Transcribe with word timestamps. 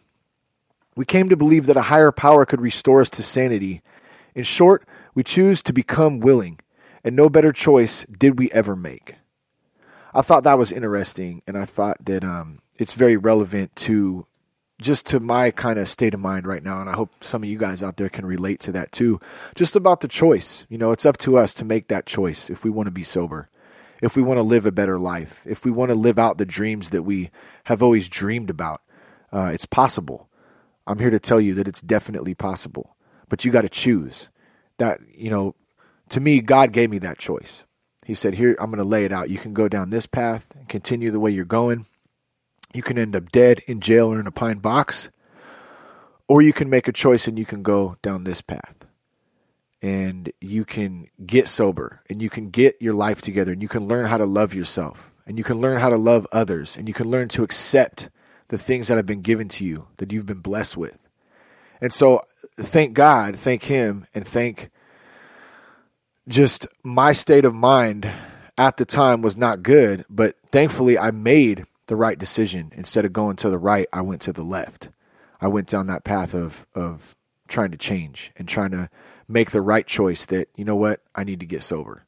We 0.95 1.05
came 1.05 1.29
to 1.29 1.38
believe 1.38 1.67
that 1.67 1.77
a 1.77 1.89
higher 1.94 2.11
power 2.11 2.47
could 2.47 2.59
restore 2.59 3.01
us 3.01 3.09
to 3.11 3.21
sanity. 3.21 3.83
In 4.33 4.45
short, 4.45 4.83
we 5.13 5.21
choose 5.21 5.61
to 5.61 5.73
become 5.73 6.21
willing, 6.21 6.59
and 7.03 7.15
no 7.15 7.29
better 7.29 7.51
choice 7.51 8.03
did 8.05 8.39
we 8.39 8.50
ever 8.50 8.75
make. 8.75 9.17
I 10.11 10.23
thought 10.23 10.44
that 10.44 10.57
was 10.57 10.71
interesting, 10.71 11.44
and 11.45 11.55
I 11.55 11.65
thought 11.65 12.03
that 12.05 12.23
um, 12.23 12.62
it's 12.78 12.94
very 12.94 13.18
relevant 13.18 13.75
to 13.78 14.25
just 14.81 15.06
to 15.08 15.20
my 15.20 15.52
kind 15.52 15.80
of 15.80 15.88
state 15.88 16.14
of 16.14 16.20
mind 16.20 16.46
right 16.46 16.64
now, 16.64 16.81
and 16.81 16.90
I 16.90 16.94
hope 16.94 17.24
some 17.24 17.44
of 17.44 17.50
you 17.50 17.58
guys 17.58 17.81
out 17.81 17.98
there 17.98 18.10
can 18.10 18.25
relate 18.25 18.60
to 18.62 18.72
that 18.74 18.92
too. 18.92 19.20
Just 19.56 19.75
about 19.75 20.02
the 20.02 20.08
choice. 20.08 20.66
You 20.70 20.78
know, 20.78 20.92
it's 20.92 21.06
up 21.06 21.18
to 21.20 21.38
us 21.38 21.54
to 21.56 21.66
make 21.66 21.88
that 21.88 22.06
choice 22.06 22.50
if 22.50 22.64
we 22.64 22.70
want 22.70 22.88
to 22.88 22.92
be 22.92 23.04
sober, 23.04 23.50
if 24.02 24.16
we 24.16 24.22
want 24.22 24.38
to 24.40 24.44
live 24.44 24.66
a 24.66 24.72
better 24.72 25.00
life, 25.00 25.42
if 25.46 25.64
we 25.64 25.72
want 25.72 25.90
to 25.90 25.96
live 25.96 26.20
out 26.20 26.38
the 26.38 26.46
dreams 26.46 26.90
that 26.90 27.04
we 27.04 27.31
have 27.66 27.81
always 27.81 28.10
dreamed 28.10 28.50
about. 28.50 28.81
Uh, 29.31 29.52
it's 29.54 29.66
possible. 29.66 30.30
I'm 30.86 31.00
here 31.00 31.10
to 31.10 31.20
tell 31.20 31.40
you 31.40 31.54
that 31.56 31.68
it's 31.68 31.81
definitely 31.81 32.36
possible, 32.36 32.96
but 33.30 33.46
you 33.46 33.52
got 33.52 33.62
to 33.62 33.70
choose. 33.70 34.30
That, 34.80 35.00
you 35.16 35.30
know, 35.30 35.56
to 36.10 36.20
me, 36.20 36.42
God 36.42 36.72
gave 36.72 36.90
me 36.90 36.98
that 37.00 37.20
choice. 37.20 37.64
He 38.06 38.14
said, 38.14 38.34
Here, 38.34 38.56
I'm 38.60 38.70
going 38.70 38.78
to 38.80 38.84
lay 38.84 39.06
it 39.06 39.14
out. 39.14 39.30
You 39.30 39.38
can 39.38 39.54
go 39.54 39.70
down 39.70 39.92
this 39.92 40.06
path 40.06 40.54
and 40.56 40.68
continue 40.68 41.10
the 41.10 41.20
way 41.20 41.31
you're 41.31 41.46
going 41.46 41.86
you 42.74 42.81
can 42.81 42.98
end 42.98 43.16
up 43.16 43.31
dead 43.31 43.60
in 43.68 43.80
jail 43.80 44.14
or 44.14 44.20
in 44.20 44.28
a 44.28 44.31
pine 44.31 44.58
box, 44.58 45.10
or 46.28 46.42
you 46.42 46.54
can 46.54 46.70
make 46.70 46.88
a 46.88 46.94
choice 46.94 47.28
and 47.28 47.38
you 47.38 47.46
can 47.46 47.64
go 47.64 47.98
down 48.02 48.24
this 48.24 48.42
path. 48.42 48.86
And 49.81 50.31
you 50.40 50.64
can 50.64 51.08
get 51.25 51.50
sober 51.50 52.02
and 52.10 52.22
you 52.22 52.30
can 52.30 52.50
get 52.50 52.78
your 52.80 52.94
life 52.94 53.22
together 53.22 53.52
and 53.52 53.62
you 53.62 53.68
can 53.68 53.88
learn 53.88 54.06
how 54.06 54.18
to 54.18 54.25
love 54.25 54.54
yourself 54.54 55.14
and 55.28 55.38
you 55.38 55.44
can 55.44 55.60
learn 55.60 55.81
how 55.81 55.90
to 55.90 55.98
love 55.98 56.25
others 56.31 56.78
and 56.78 56.88
you 56.88 56.94
can 56.94 57.10
learn 57.10 57.28
to 57.30 57.44
accept 57.44 58.10
the 58.48 58.58
things 58.58 58.88
that 58.88 58.96
have 58.96 59.06
been 59.06 59.22
given 59.22 59.50
to 59.50 59.66
you 59.66 59.88
that 59.98 60.14
you've 60.14 60.25
been 60.25 60.40
blessed 60.40 60.78
with. 60.78 61.10
And 61.81 61.92
so 61.92 62.22
thank 62.56 62.94
God, 62.94 63.36
thank 63.36 63.64
Him, 63.64 64.08
and 64.16 64.25
thank 64.25 64.70
just 66.28 66.68
my 66.84 67.12
state 67.12 67.44
of 67.44 67.54
mind 67.54 68.10
at 68.58 68.78
the 68.78 68.86
time 68.86 69.22
was 69.22 69.36
not 69.36 69.64
good, 69.64 70.06
but 70.10 70.36
thankfully 70.52 70.98
I 70.98 71.12
made 71.12 71.66
the 71.88 71.95
right 71.95 72.18
decision. 72.18 72.71
Instead 72.75 73.06
of 73.06 73.13
going 73.13 73.35
to 73.38 73.50
the 73.50 73.57
right, 73.57 73.88
I 73.91 74.01
went 74.01 74.21
to 74.24 74.33
the 74.33 74.44
left. 74.44 74.89
I 75.41 75.47
went 75.47 75.68
down 75.68 75.88
that 75.88 76.03
path 76.03 76.33
of 76.33 76.68
of 76.74 77.15
trying 77.47 77.71
to 77.71 77.77
change 77.77 78.31
and 78.38 78.47
trying 78.47 78.71
to 78.71 78.89
make 79.27 79.51
the 79.51 79.62
right 79.62 79.85
choice 79.85 80.25
that, 80.27 80.50
you 80.56 80.65
know 80.65 80.75
what, 80.75 81.01
I 81.13 81.24
need 81.24 81.39
to 81.41 81.45
get 81.45 81.63
sober. 81.63 82.06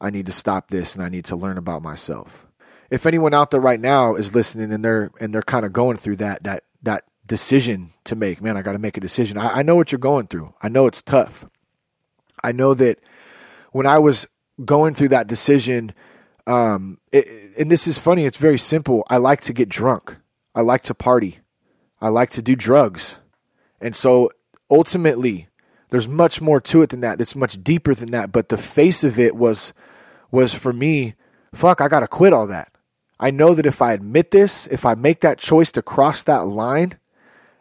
I 0.00 0.10
need 0.10 0.26
to 0.26 0.32
stop 0.32 0.68
this 0.68 0.94
and 0.94 1.04
I 1.04 1.08
need 1.08 1.24
to 1.26 1.36
learn 1.36 1.58
about 1.58 1.82
myself. 1.82 2.46
If 2.90 3.04
anyone 3.04 3.34
out 3.34 3.50
there 3.50 3.60
right 3.60 3.80
now 3.80 4.14
is 4.14 4.34
listening 4.34 4.72
and 4.72 4.84
they're 4.84 5.10
and 5.20 5.34
they're 5.34 5.42
kind 5.42 5.66
of 5.66 5.72
going 5.72 5.98
through 5.98 6.16
that 6.16 6.44
that 6.44 6.64
that 6.82 7.04
decision 7.26 7.90
to 8.04 8.16
make, 8.16 8.40
man, 8.40 8.56
I 8.56 8.62
got 8.62 8.72
to 8.72 8.78
make 8.78 8.96
a 8.96 9.00
decision. 9.00 9.36
I, 9.36 9.58
I 9.58 9.62
know 9.62 9.76
what 9.76 9.92
you're 9.92 9.98
going 9.98 10.26
through. 10.26 10.54
I 10.62 10.68
know 10.68 10.86
it's 10.86 11.02
tough. 11.02 11.44
I 12.42 12.52
know 12.52 12.72
that 12.74 13.00
when 13.72 13.86
I 13.86 13.98
was 13.98 14.26
going 14.64 14.94
through 14.94 15.10
that 15.10 15.26
decision, 15.26 15.92
um, 16.48 16.98
it, 17.12 17.28
and 17.58 17.70
this 17.70 17.86
is 17.86 17.98
funny. 17.98 18.24
It's 18.24 18.38
very 18.38 18.58
simple. 18.58 19.04
I 19.10 19.18
like 19.18 19.42
to 19.42 19.52
get 19.52 19.68
drunk. 19.68 20.16
I 20.54 20.62
like 20.62 20.82
to 20.84 20.94
party. 20.94 21.40
I 22.00 22.08
like 22.08 22.30
to 22.30 22.42
do 22.42 22.56
drugs. 22.56 23.18
And 23.82 23.94
so 23.94 24.30
ultimately, 24.70 25.48
there's 25.90 26.08
much 26.08 26.40
more 26.40 26.60
to 26.62 26.80
it 26.80 26.88
than 26.88 27.02
that. 27.02 27.20
It's 27.20 27.36
much 27.36 27.62
deeper 27.62 27.94
than 27.94 28.12
that. 28.12 28.32
But 28.32 28.48
the 28.48 28.56
face 28.56 29.04
of 29.04 29.18
it 29.18 29.36
was 29.36 29.74
was 30.30 30.54
for 30.54 30.72
me, 30.72 31.14
fuck, 31.54 31.82
I 31.82 31.88
gotta 31.88 32.08
quit 32.08 32.32
all 32.32 32.46
that. 32.46 32.72
I 33.20 33.30
know 33.30 33.54
that 33.54 33.66
if 33.66 33.82
I 33.82 33.92
admit 33.92 34.30
this, 34.30 34.66
if 34.68 34.86
I 34.86 34.94
make 34.94 35.20
that 35.20 35.38
choice 35.38 35.70
to 35.72 35.82
cross 35.82 36.22
that 36.22 36.46
line 36.46 36.98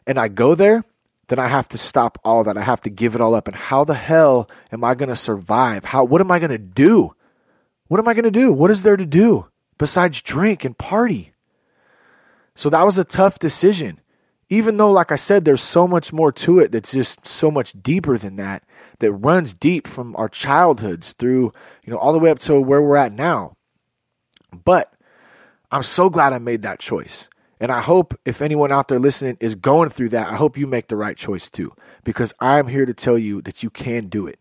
and 0.05 0.17
I 0.17 0.29
go 0.29 0.55
there, 0.55 0.83
then 1.27 1.39
I 1.39 1.47
have 1.47 1.67
to 1.69 1.77
stop 1.77 2.19
all 2.23 2.43
that. 2.45 2.57
I 2.57 2.61
have 2.61 2.81
to 2.81 2.89
give 2.89 3.15
it 3.15 3.21
all 3.21 3.35
up. 3.35 3.47
And 3.47 3.55
how 3.55 3.83
the 3.83 3.95
hell 3.95 4.49
am 4.71 4.85
I 4.85 4.95
gonna 4.95 5.15
survive? 5.15 5.83
How 5.83 6.05
what 6.05 6.21
am 6.21 6.31
I 6.31 6.39
gonna 6.39 6.57
do? 6.57 7.13
What 7.87 7.99
am 7.99 8.07
I 8.07 8.13
going 8.13 8.25
to 8.25 8.31
do? 8.31 8.51
What 8.51 8.71
is 8.71 8.83
there 8.83 8.97
to 8.97 9.05
do 9.05 9.47
besides 9.77 10.21
drink 10.21 10.65
and 10.65 10.77
party? 10.77 11.33
So 12.55 12.69
that 12.69 12.83
was 12.83 12.97
a 12.97 13.03
tough 13.03 13.39
decision. 13.39 14.01
Even 14.49 14.77
though, 14.77 14.91
like 14.91 15.11
I 15.11 15.17
said, 15.17 15.43
there's 15.43 15.61
so 15.61 15.87
much 15.87 16.13
more 16.13 16.31
to 16.31 16.59
it 16.59 16.71
that's 16.71 16.93
just 16.93 17.27
so 17.27 17.51
much 17.51 17.73
deeper 17.81 18.17
than 18.17 18.37
that, 18.37 18.63
that 18.99 19.11
runs 19.11 19.53
deep 19.53 19.87
from 19.87 20.15
our 20.15 20.29
childhoods 20.29 21.11
through, 21.13 21.51
you 21.83 21.91
know, 21.91 21.97
all 21.97 22.13
the 22.13 22.19
way 22.19 22.29
up 22.29 22.39
to 22.39 22.59
where 22.59 22.81
we're 22.81 22.95
at 22.95 23.11
now. 23.11 23.57
But 24.63 24.93
I'm 25.69 25.83
so 25.83 26.09
glad 26.09 26.31
I 26.31 26.39
made 26.39 26.61
that 26.61 26.79
choice. 26.79 27.27
And 27.59 27.71
I 27.71 27.81
hope 27.81 28.17
if 28.23 28.41
anyone 28.41 28.71
out 28.71 28.87
there 28.87 28.99
listening 28.99 29.37
is 29.41 29.55
going 29.55 29.89
through 29.89 30.09
that, 30.09 30.29
I 30.29 30.35
hope 30.35 30.57
you 30.57 30.67
make 30.67 30.87
the 30.87 30.95
right 30.95 31.17
choice 31.17 31.49
too, 31.49 31.73
because 32.03 32.33
I'm 32.39 32.67
here 32.67 32.85
to 32.85 32.93
tell 32.93 33.17
you 33.17 33.41
that 33.41 33.63
you 33.63 33.69
can 33.69 34.07
do 34.07 34.27
it. 34.27 34.39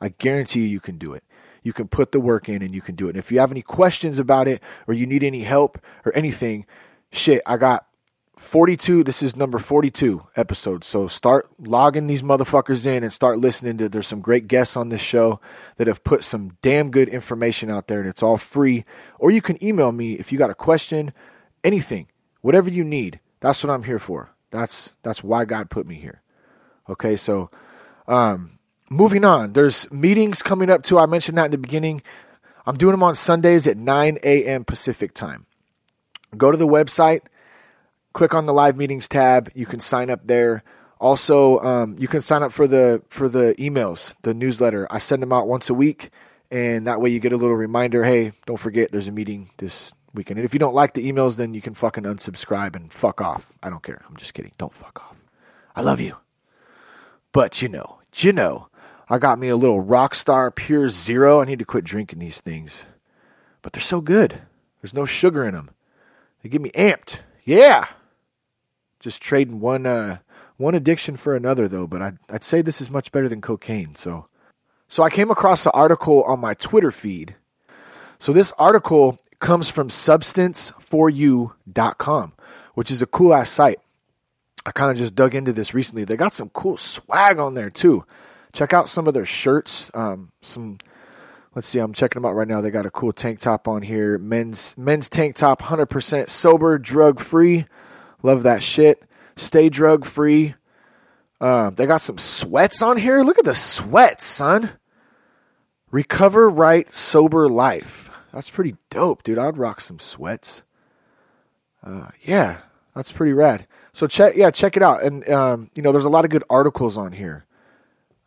I 0.00 0.10
guarantee 0.10 0.60
you, 0.60 0.66
you 0.66 0.80
can 0.80 0.98
do 0.98 1.14
it. 1.14 1.24
You 1.68 1.74
can 1.74 1.86
put 1.86 2.12
the 2.12 2.18
work 2.18 2.48
in 2.48 2.62
and 2.62 2.74
you 2.74 2.80
can 2.80 2.94
do 2.94 3.08
it. 3.08 3.10
And 3.10 3.18
if 3.18 3.30
you 3.30 3.40
have 3.40 3.50
any 3.50 3.60
questions 3.60 4.18
about 4.18 4.48
it 4.48 4.62
or 4.86 4.94
you 4.94 5.04
need 5.04 5.22
any 5.22 5.42
help 5.42 5.76
or 6.06 6.16
anything, 6.16 6.64
shit, 7.12 7.42
I 7.44 7.58
got 7.58 7.86
42. 8.38 9.04
This 9.04 9.22
is 9.22 9.36
number 9.36 9.58
42 9.58 10.26
episode. 10.34 10.82
So 10.82 11.08
start 11.08 11.46
logging 11.58 12.06
these 12.06 12.22
motherfuckers 12.22 12.86
in 12.86 13.04
and 13.04 13.12
start 13.12 13.36
listening 13.36 13.76
to. 13.76 13.90
There's 13.90 14.06
some 14.06 14.22
great 14.22 14.48
guests 14.48 14.78
on 14.78 14.88
this 14.88 15.02
show 15.02 15.42
that 15.76 15.88
have 15.88 16.02
put 16.02 16.24
some 16.24 16.56
damn 16.62 16.90
good 16.90 17.10
information 17.10 17.68
out 17.68 17.86
there 17.86 18.00
and 18.00 18.08
it's 18.08 18.22
all 18.22 18.38
free. 18.38 18.86
Or 19.20 19.30
you 19.30 19.42
can 19.42 19.62
email 19.62 19.92
me 19.92 20.14
if 20.14 20.32
you 20.32 20.38
got 20.38 20.48
a 20.48 20.54
question, 20.54 21.12
anything, 21.62 22.08
whatever 22.40 22.70
you 22.70 22.82
need. 22.82 23.20
That's 23.40 23.62
what 23.62 23.70
I'm 23.70 23.82
here 23.82 23.98
for. 23.98 24.30
That's 24.50 24.96
that's 25.02 25.22
why 25.22 25.44
God 25.44 25.68
put 25.68 25.86
me 25.86 25.96
here. 25.96 26.22
Okay, 26.88 27.14
so 27.16 27.50
um 28.06 28.57
moving 28.90 29.24
on, 29.24 29.52
there's 29.52 29.90
meetings 29.90 30.42
coming 30.42 30.70
up 30.70 30.82
too. 30.82 30.98
I 30.98 31.06
mentioned 31.06 31.38
that 31.38 31.46
in 31.46 31.50
the 31.50 31.58
beginning. 31.58 32.02
I'm 32.66 32.76
doing 32.76 32.92
them 32.92 33.02
on 33.02 33.14
Sundays 33.14 33.66
at 33.66 33.76
9 33.76 34.18
a.m. 34.22 34.64
Pacific 34.64 35.14
time. 35.14 35.46
Go 36.36 36.50
to 36.50 36.56
the 36.58 36.66
website, 36.66 37.20
click 38.12 38.34
on 38.34 38.44
the 38.44 38.52
live 38.52 38.76
meetings 38.76 39.08
tab. 39.08 39.50
You 39.54 39.64
can 39.64 39.80
sign 39.80 40.10
up 40.10 40.26
there. 40.26 40.62
Also, 41.00 41.60
um, 41.60 41.96
you 41.98 42.08
can 42.08 42.20
sign 42.20 42.42
up 42.42 42.52
for 42.52 42.66
the 42.66 43.02
for 43.08 43.28
the 43.28 43.54
emails, 43.58 44.16
the 44.22 44.34
newsletter. 44.34 44.86
I 44.90 44.98
send 44.98 45.22
them 45.22 45.32
out 45.32 45.46
once 45.46 45.70
a 45.70 45.74
week, 45.74 46.10
and 46.50 46.86
that 46.86 47.00
way 47.00 47.10
you 47.10 47.20
get 47.20 47.32
a 47.32 47.36
little 47.36 47.56
reminder. 47.56 48.04
Hey, 48.04 48.32
don't 48.46 48.58
forget, 48.58 48.90
there's 48.90 49.08
a 49.08 49.12
meeting 49.12 49.48
this 49.58 49.94
weekend. 50.12 50.38
And 50.38 50.44
if 50.44 50.52
you 50.52 50.58
don't 50.58 50.74
like 50.74 50.94
the 50.94 51.10
emails, 51.10 51.36
then 51.36 51.54
you 51.54 51.60
can 51.60 51.74
fucking 51.74 52.04
unsubscribe 52.04 52.74
and 52.74 52.92
fuck 52.92 53.20
off. 53.20 53.52
I 53.62 53.70
don't 53.70 53.82
care. 53.82 54.02
I'm 54.08 54.16
just 54.16 54.34
kidding. 54.34 54.52
Don't 54.58 54.74
fuck 54.74 55.00
off. 55.02 55.16
I 55.76 55.82
love 55.82 56.00
you, 56.00 56.16
but 57.32 57.62
you 57.62 57.68
know, 57.68 58.00
you 58.16 58.32
know. 58.32 58.67
I 59.10 59.18
got 59.18 59.38
me 59.38 59.48
a 59.48 59.56
little 59.56 59.82
Rockstar 59.82 60.54
Pure 60.54 60.90
Zero. 60.90 61.40
I 61.40 61.44
need 61.44 61.60
to 61.60 61.64
quit 61.64 61.84
drinking 61.84 62.18
these 62.18 62.40
things. 62.40 62.84
But 63.62 63.72
they're 63.72 63.80
so 63.80 64.00
good. 64.00 64.42
There's 64.80 64.94
no 64.94 65.06
sugar 65.06 65.46
in 65.46 65.54
them. 65.54 65.70
They 66.42 66.48
get 66.48 66.60
me 66.60 66.70
amped. 66.70 67.18
Yeah. 67.44 67.86
Just 69.00 69.22
trading 69.22 69.60
one 69.60 69.86
uh, 69.86 70.18
one 70.56 70.74
addiction 70.74 71.16
for 71.16 71.34
another 71.34 71.68
though, 71.68 71.86
but 71.86 72.02
I'd, 72.02 72.18
I'd 72.28 72.44
say 72.44 72.60
this 72.60 72.80
is 72.80 72.90
much 72.90 73.12
better 73.12 73.28
than 73.28 73.40
cocaine. 73.40 73.94
So 73.94 74.26
so 74.88 75.02
I 75.02 75.10
came 75.10 75.30
across 75.30 75.66
an 75.66 75.72
article 75.74 76.22
on 76.24 76.40
my 76.40 76.54
Twitter 76.54 76.90
feed. 76.90 77.36
So 78.18 78.32
this 78.32 78.52
article 78.58 79.18
comes 79.38 79.68
from 79.68 79.88
substanceforyou.com, 79.88 82.32
which 82.74 82.90
is 82.90 83.02
a 83.02 83.06
cool 83.06 83.34
ass 83.34 83.50
site. 83.50 83.78
I 84.66 84.72
kind 84.72 84.90
of 84.90 84.96
just 84.96 85.14
dug 85.14 85.34
into 85.34 85.52
this 85.52 85.72
recently. 85.72 86.04
They 86.04 86.16
got 86.16 86.34
some 86.34 86.50
cool 86.50 86.76
swag 86.76 87.38
on 87.38 87.54
there 87.54 87.70
too. 87.70 88.04
Check 88.52 88.72
out 88.72 88.88
some 88.88 89.06
of 89.06 89.14
their 89.14 89.24
shirts. 89.24 89.90
Um, 89.94 90.32
some, 90.40 90.78
let's 91.54 91.68
see, 91.68 91.78
I'm 91.78 91.92
checking 91.92 92.20
them 92.20 92.28
out 92.28 92.34
right 92.34 92.48
now. 92.48 92.60
They 92.60 92.70
got 92.70 92.86
a 92.86 92.90
cool 92.90 93.12
tank 93.12 93.40
top 93.40 93.68
on 93.68 93.82
here. 93.82 94.18
Men's 94.18 94.76
men's 94.76 95.08
tank 95.08 95.36
top, 95.36 95.62
100% 95.62 96.28
sober, 96.28 96.78
drug 96.78 97.20
free. 97.20 97.66
Love 98.22 98.42
that 98.42 98.62
shit. 98.62 99.02
Stay 99.36 99.68
drug 99.68 100.04
free. 100.04 100.54
Uh, 101.40 101.70
they 101.70 101.86
got 101.86 102.00
some 102.00 102.18
sweats 102.18 102.82
on 102.82 102.96
here. 102.96 103.22
Look 103.22 103.38
at 103.38 103.44
the 103.44 103.54
sweats, 103.54 104.24
son. 104.24 104.70
Recover 105.90 106.50
right, 106.50 106.90
sober 106.90 107.48
life. 107.48 108.10
That's 108.32 108.50
pretty 108.50 108.76
dope, 108.90 109.22
dude. 109.22 109.38
I'd 109.38 109.56
rock 109.56 109.80
some 109.80 109.98
sweats. 109.98 110.64
Uh, 111.82 112.08
yeah, 112.22 112.58
that's 112.94 113.12
pretty 113.12 113.32
rad. 113.32 113.66
So 113.92 114.06
check, 114.06 114.34
yeah, 114.36 114.50
check 114.50 114.76
it 114.76 114.82
out. 114.82 115.02
And 115.02 115.28
um, 115.28 115.70
you 115.74 115.82
know, 115.82 115.92
there's 115.92 116.04
a 116.04 116.10
lot 116.10 116.24
of 116.24 116.30
good 116.30 116.44
articles 116.50 116.96
on 116.96 117.12
here. 117.12 117.46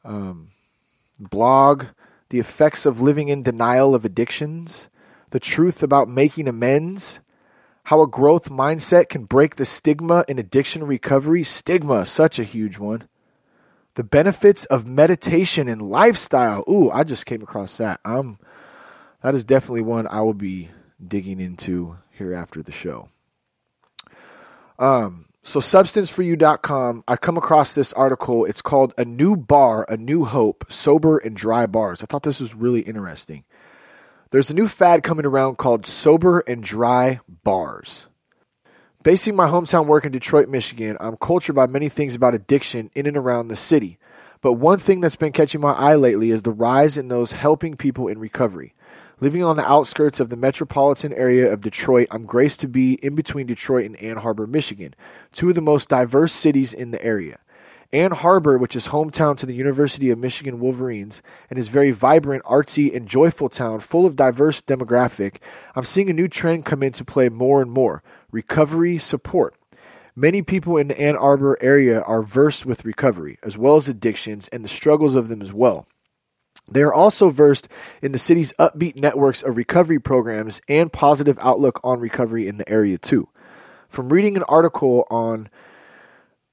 Um, 0.04 0.50
blog, 1.20 1.86
the 2.30 2.40
effects 2.40 2.86
of 2.86 3.02
living 3.02 3.28
in 3.28 3.44
denial 3.44 3.94
of 3.94 4.06
addictions, 4.06 4.90
the 5.30 5.40
truth 5.40 5.84
about 5.84 6.10
making 6.10 6.48
amends, 6.48 7.20
how 7.86 8.02
a 8.02 8.08
growth 8.08 8.50
mindset 8.50 9.10
can 9.10 9.26
break 9.26 9.56
the 9.56 9.66
stigma 9.66 10.24
in 10.28 10.40
addiction 10.40 10.84
recovery. 10.84 11.44
Stigma, 11.44 12.06
such 12.06 12.40
a 12.40 12.44
huge 12.44 12.78
one. 12.78 13.08
The 13.96 14.04
benefits 14.04 14.66
of 14.66 14.88
meditation 14.88 15.68
and 15.68 15.82
lifestyle. 15.82 16.64
Ooh, 16.70 16.90
I 16.90 17.04
just 17.04 17.26
came 17.26 17.42
across 17.42 17.78
that. 17.78 18.00
I'm, 18.06 18.40
that 19.22 19.36
is 19.36 19.44
definitely 19.44 19.82
one 19.82 20.08
I 20.08 20.22
will 20.22 20.34
be 20.34 20.70
digging 21.06 21.40
into 21.42 21.98
here 22.12 22.34
after 22.34 22.64
the 22.64 22.72
show. 22.72 23.10
Um, 24.80 25.26
so 25.44 25.60
substanceforyou.com, 25.60 27.04
I 27.08 27.16
come 27.16 27.38
across 27.38 27.74
this 27.74 27.94
article. 27.94 28.46
It's 28.46 28.62
called 28.62 28.94
A 28.98 29.06
New 29.06 29.36
Bar, 29.36 29.86
A 29.90 29.98
New 29.98 30.26
Hope, 30.26 30.66
Sober 30.70 31.18
and 31.18 31.36
Dry 31.36 31.66
Bars. 31.66 32.04
I 32.04 32.06
thought 32.06 32.24
this 32.24 32.40
was 32.40 32.54
really 32.54 32.82
interesting. 32.82 33.44
There's 34.30 34.50
a 34.50 34.54
new 34.54 34.68
fad 34.68 35.04
coming 35.04 35.26
around 35.26 35.58
called 35.58 35.86
sober 35.86 36.40
and 36.42 36.64
dry 36.64 37.20
bars. 37.28 38.08
Basing 39.04 39.36
my 39.36 39.48
hometown 39.48 39.88
work 39.88 40.06
in 40.06 40.12
Detroit, 40.12 40.48
Michigan, 40.48 40.96
I'm 41.00 41.18
cultured 41.18 41.56
by 41.56 41.68
many 41.68 41.90
things 41.90 42.16
about 42.16 42.36
addiction 42.36 42.92
in 42.94 43.08
and 43.08 43.18
around 43.18 43.48
the 43.48 43.56
city. 43.56 43.98
But 44.40 44.54
one 44.54 44.80
thing 44.80 45.02
that's 45.02 45.16
been 45.16 45.34
catching 45.34 45.60
my 45.60 45.74
eye 45.74 45.96
lately 45.96 46.30
is 46.30 46.44
the 46.44 46.52
rise 46.52 46.98
in 46.98 47.08
those 47.08 47.32
helping 47.34 47.76
people 47.76 48.08
in 48.08 48.20
recovery. 48.20 48.74
Living 49.24 49.44
on 49.44 49.56
the 49.56 49.72
outskirts 49.72 50.20
of 50.20 50.30
the 50.30 50.36
metropolitan 50.36 51.14
area 51.14 51.54
of 51.54 51.62
Detroit, 51.62 52.08
I'm 52.10 52.26
graced 52.26 52.60
to 52.62 52.68
be 52.68 52.96
in 53.04 53.14
between 53.14 53.46
Detroit 53.46 53.86
and 53.86 53.96
Ann 54.02 54.18
Arbor, 54.18 54.48
Michigan, 54.48 54.96
two 55.32 55.50
of 55.50 55.54
the 55.54 55.62
most 55.62 55.90
diverse 55.90 56.34
cities 56.34 56.74
in 56.74 56.90
the 56.90 57.06
area. 57.06 57.38
Ann 57.94 58.14
Arbor, 58.14 58.58
which 58.58 58.76
is 58.76 58.88
hometown 58.88 59.38
to 59.38 59.46
the 59.46 59.54
University 59.54 60.10
of 60.10 60.18
Michigan 60.18 60.60
Wolverines 60.60 61.22
and 61.52 61.60
is 61.60 61.68
very 61.68 61.92
vibrant, 61.92 62.44
artsy, 62.46 62.96
and 62.96 63.08
joyful 63.08 63.48
town 63.48 63.80
full 63.80 64.08
of 64.08 64.16
diverse 64.16 64.60
demographic, 64.60 65.36
I'm 65.76 65.86
seeing 65.86 66.10
a 66.10 66.14
new 66.14 66.28
trend 66.28 66.66
come 66.66 66.82
into 66.82 67.06
play 67.06 67.30
more 67.30 67.62
and 67.62 67.70
more 67.70 68.02
recovery 68.32 68.98
support. 68.98 69.54
Many 70.16 70.42
people 70.42 70.78
in 70.78 70.88
the 70.88 71.00
Ann 71.00 71.16
Arbor 71.16 71.60
area 71.62 72.02
are 72.02 72.24
versed 72.24 72.66
with 72.66 72.86
recovery, 72.86 73.38
as 73.44 73.56
well 73.56 73.76
as 73.76 73.88
addictions 73.88 74.48
and 74.48 74.64
the 74.64 74.68
struggles 74.68 75.14
of 75.14 75.28
them 75.28 75.44
as 75.44 75.54
well. 75.54 75.86
They 76.72 76.82
are 76.84 76.94
also 76.94 77.30
versed 77.30 77.68
in 78.02 78.14
the 78.14 78.18
city's 78.18 78.54
upbeat 78.54 78.96
networks 78.96 79.44
of 79.44 79.58
recovery 79.58 80.00
programs 80.00 80.62
and 80.70 80.92
positive 80.92 81.38
outlook 81.42 81.82
on 81.84 82.00
recovery 82.00 82.48
in 82.48 82.58
the 82.58 82.68
area, 82.70 82.98
too. 82.98 83.28
From 83.90 84.12
reading 84.12 84.38
an 84.38 84.44
article 84.44 85.06
on 85.12 85.50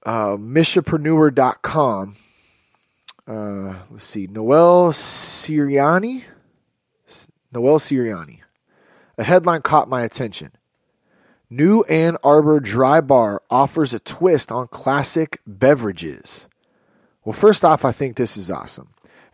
uh, 0.04 0.36
Michipreneur.com, 0.36 2.16
uh, 3.28 3.74
let's 3.90 4.04
see, 4.04 4.26
Noel 4.26 4.90
Siriani, 4.90 6.24
Noel 7.52 7.78
Siriani, 7.78 8.40
a 9.16 9.22
headline 9.22 9.62
caught 9.62 9.88
my 9.88 10.02
attention. 10.02 10.50
New 11.50 11.82
Ann 11.84 12.16
Arbor 12.22 12.60
Dry 12.60 13.00
Bar 13.00 13.42
offers 13.48 13.94
a 13.94 14.00
twist 14.00 14.50
on 14.50 14.68
classic 14.68 15.40
beverages. 15.46 16.46
Well, 17.24 17.32
first 17.32 17.64
off, 17.64 17.84
I 17.84 17.92
think 17.92 18.16
this 18.16 18.36
is 18.36 18.50
awesome. 18.50 18.88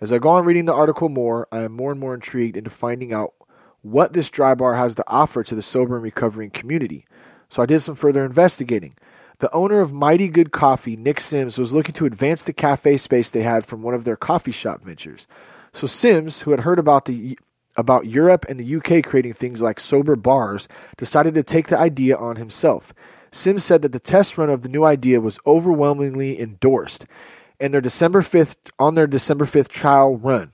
As 0.04 0.12
I 0.12 0.18
go 0.18 0.28
on 0.28 0.44
reading 0.44 0.66
the 0.66 0.74
article 0.74 1.08
more, 1.08 1.48
I 1.50 1.62
am 1.62 1.72
more 1.72 1.90
and 1.90 1.98
more 1.98 2.12
intrigued 2.12 2.58
into 2.58 2.68
finding 2.68 3.14
out 3.14 3.32
what 3.80 4.12
this 4.12 4.30
dry 4.30 4.54
bar 4.54 4.74
has 4.74 4.94
to 4.96 5.04
offer 5.06 5.42
to 5.42 5.54
the 5.54 5.62
sober 5.62 5.94
and 5.94 6.04
recovering 6.04 6.50
community. 6.50 7.06
So 7.48 7.62
I 7.62 7.66
did 7.66 7.80
some 7.80 7.94
further 7.94 8.22
investigating. 8.22 8.96
The 9.38 9.50
owner 9.54 9.80
of 9.80 9.94
Mighty 9.94 10.28
Good 10.28 10.52
Coffee, 10.52 10.94
Nick 10.94 11.20
Sims, 11.20 11.56
was 11.56 11.72
looking 11.72 11.94
to 11.94 12.04
advance 12.04 12.44
the 12.44 12.52
cafe 12.52 12.98
space 12.98 13.30
they 13.30 13.40
had 13.40 13.64
from 13.64 13.82
one 13.82 13.94
of 13.94 14.04
their 14.04 14.14
coffee 14.14 14.52
shop 14.52 14.82
ventures. 14.82 15.26
So 15.72 15.86
Sims, 15.86 16.42
who 16.42 16.50
had 16.50 16.60
heard 16.60 16.78
about 16.78 17.06
the 17.06 17.38
about 17.74 18.04
Europe 18.04 18.44
and 18.46 18.60
the 18.60 18.76
UK 18.76 19.02
creating 19.02 19.32
things 19.32 19.62
like 19.62 19.80
sober 19.80 20.16
bars, 20.16 20.68
decided 20.98 21.32
to 21.32 21.42
take 21.42 21.68
the 21.68 21.80
idea 21.80 22.14
on 22.14 22.36
himself. 22.36 22.92
Sims 23.32 23.64
said 23.64 23.80
that 23.80 23.92
the 23.92 23.98
test 23.98 24.36
run 24.36 24.50
of 24.50 24.60
the 24.60 24.68
new 24.68 24.84
idea 24.84 25.22
was 25.22 25.38
overwhelmingly 25.46 26.38
endorsed 26.38 27.06
and 27.60 27.72
their 27.72 27.80
December 27.80 28.22
5th 28.22 28.56
on 28.78 28.94
their 28.94 29.06
December 29.06 29.44
5th 29.44 29.68
trial 29.68 30.16
run. 30.16 30.52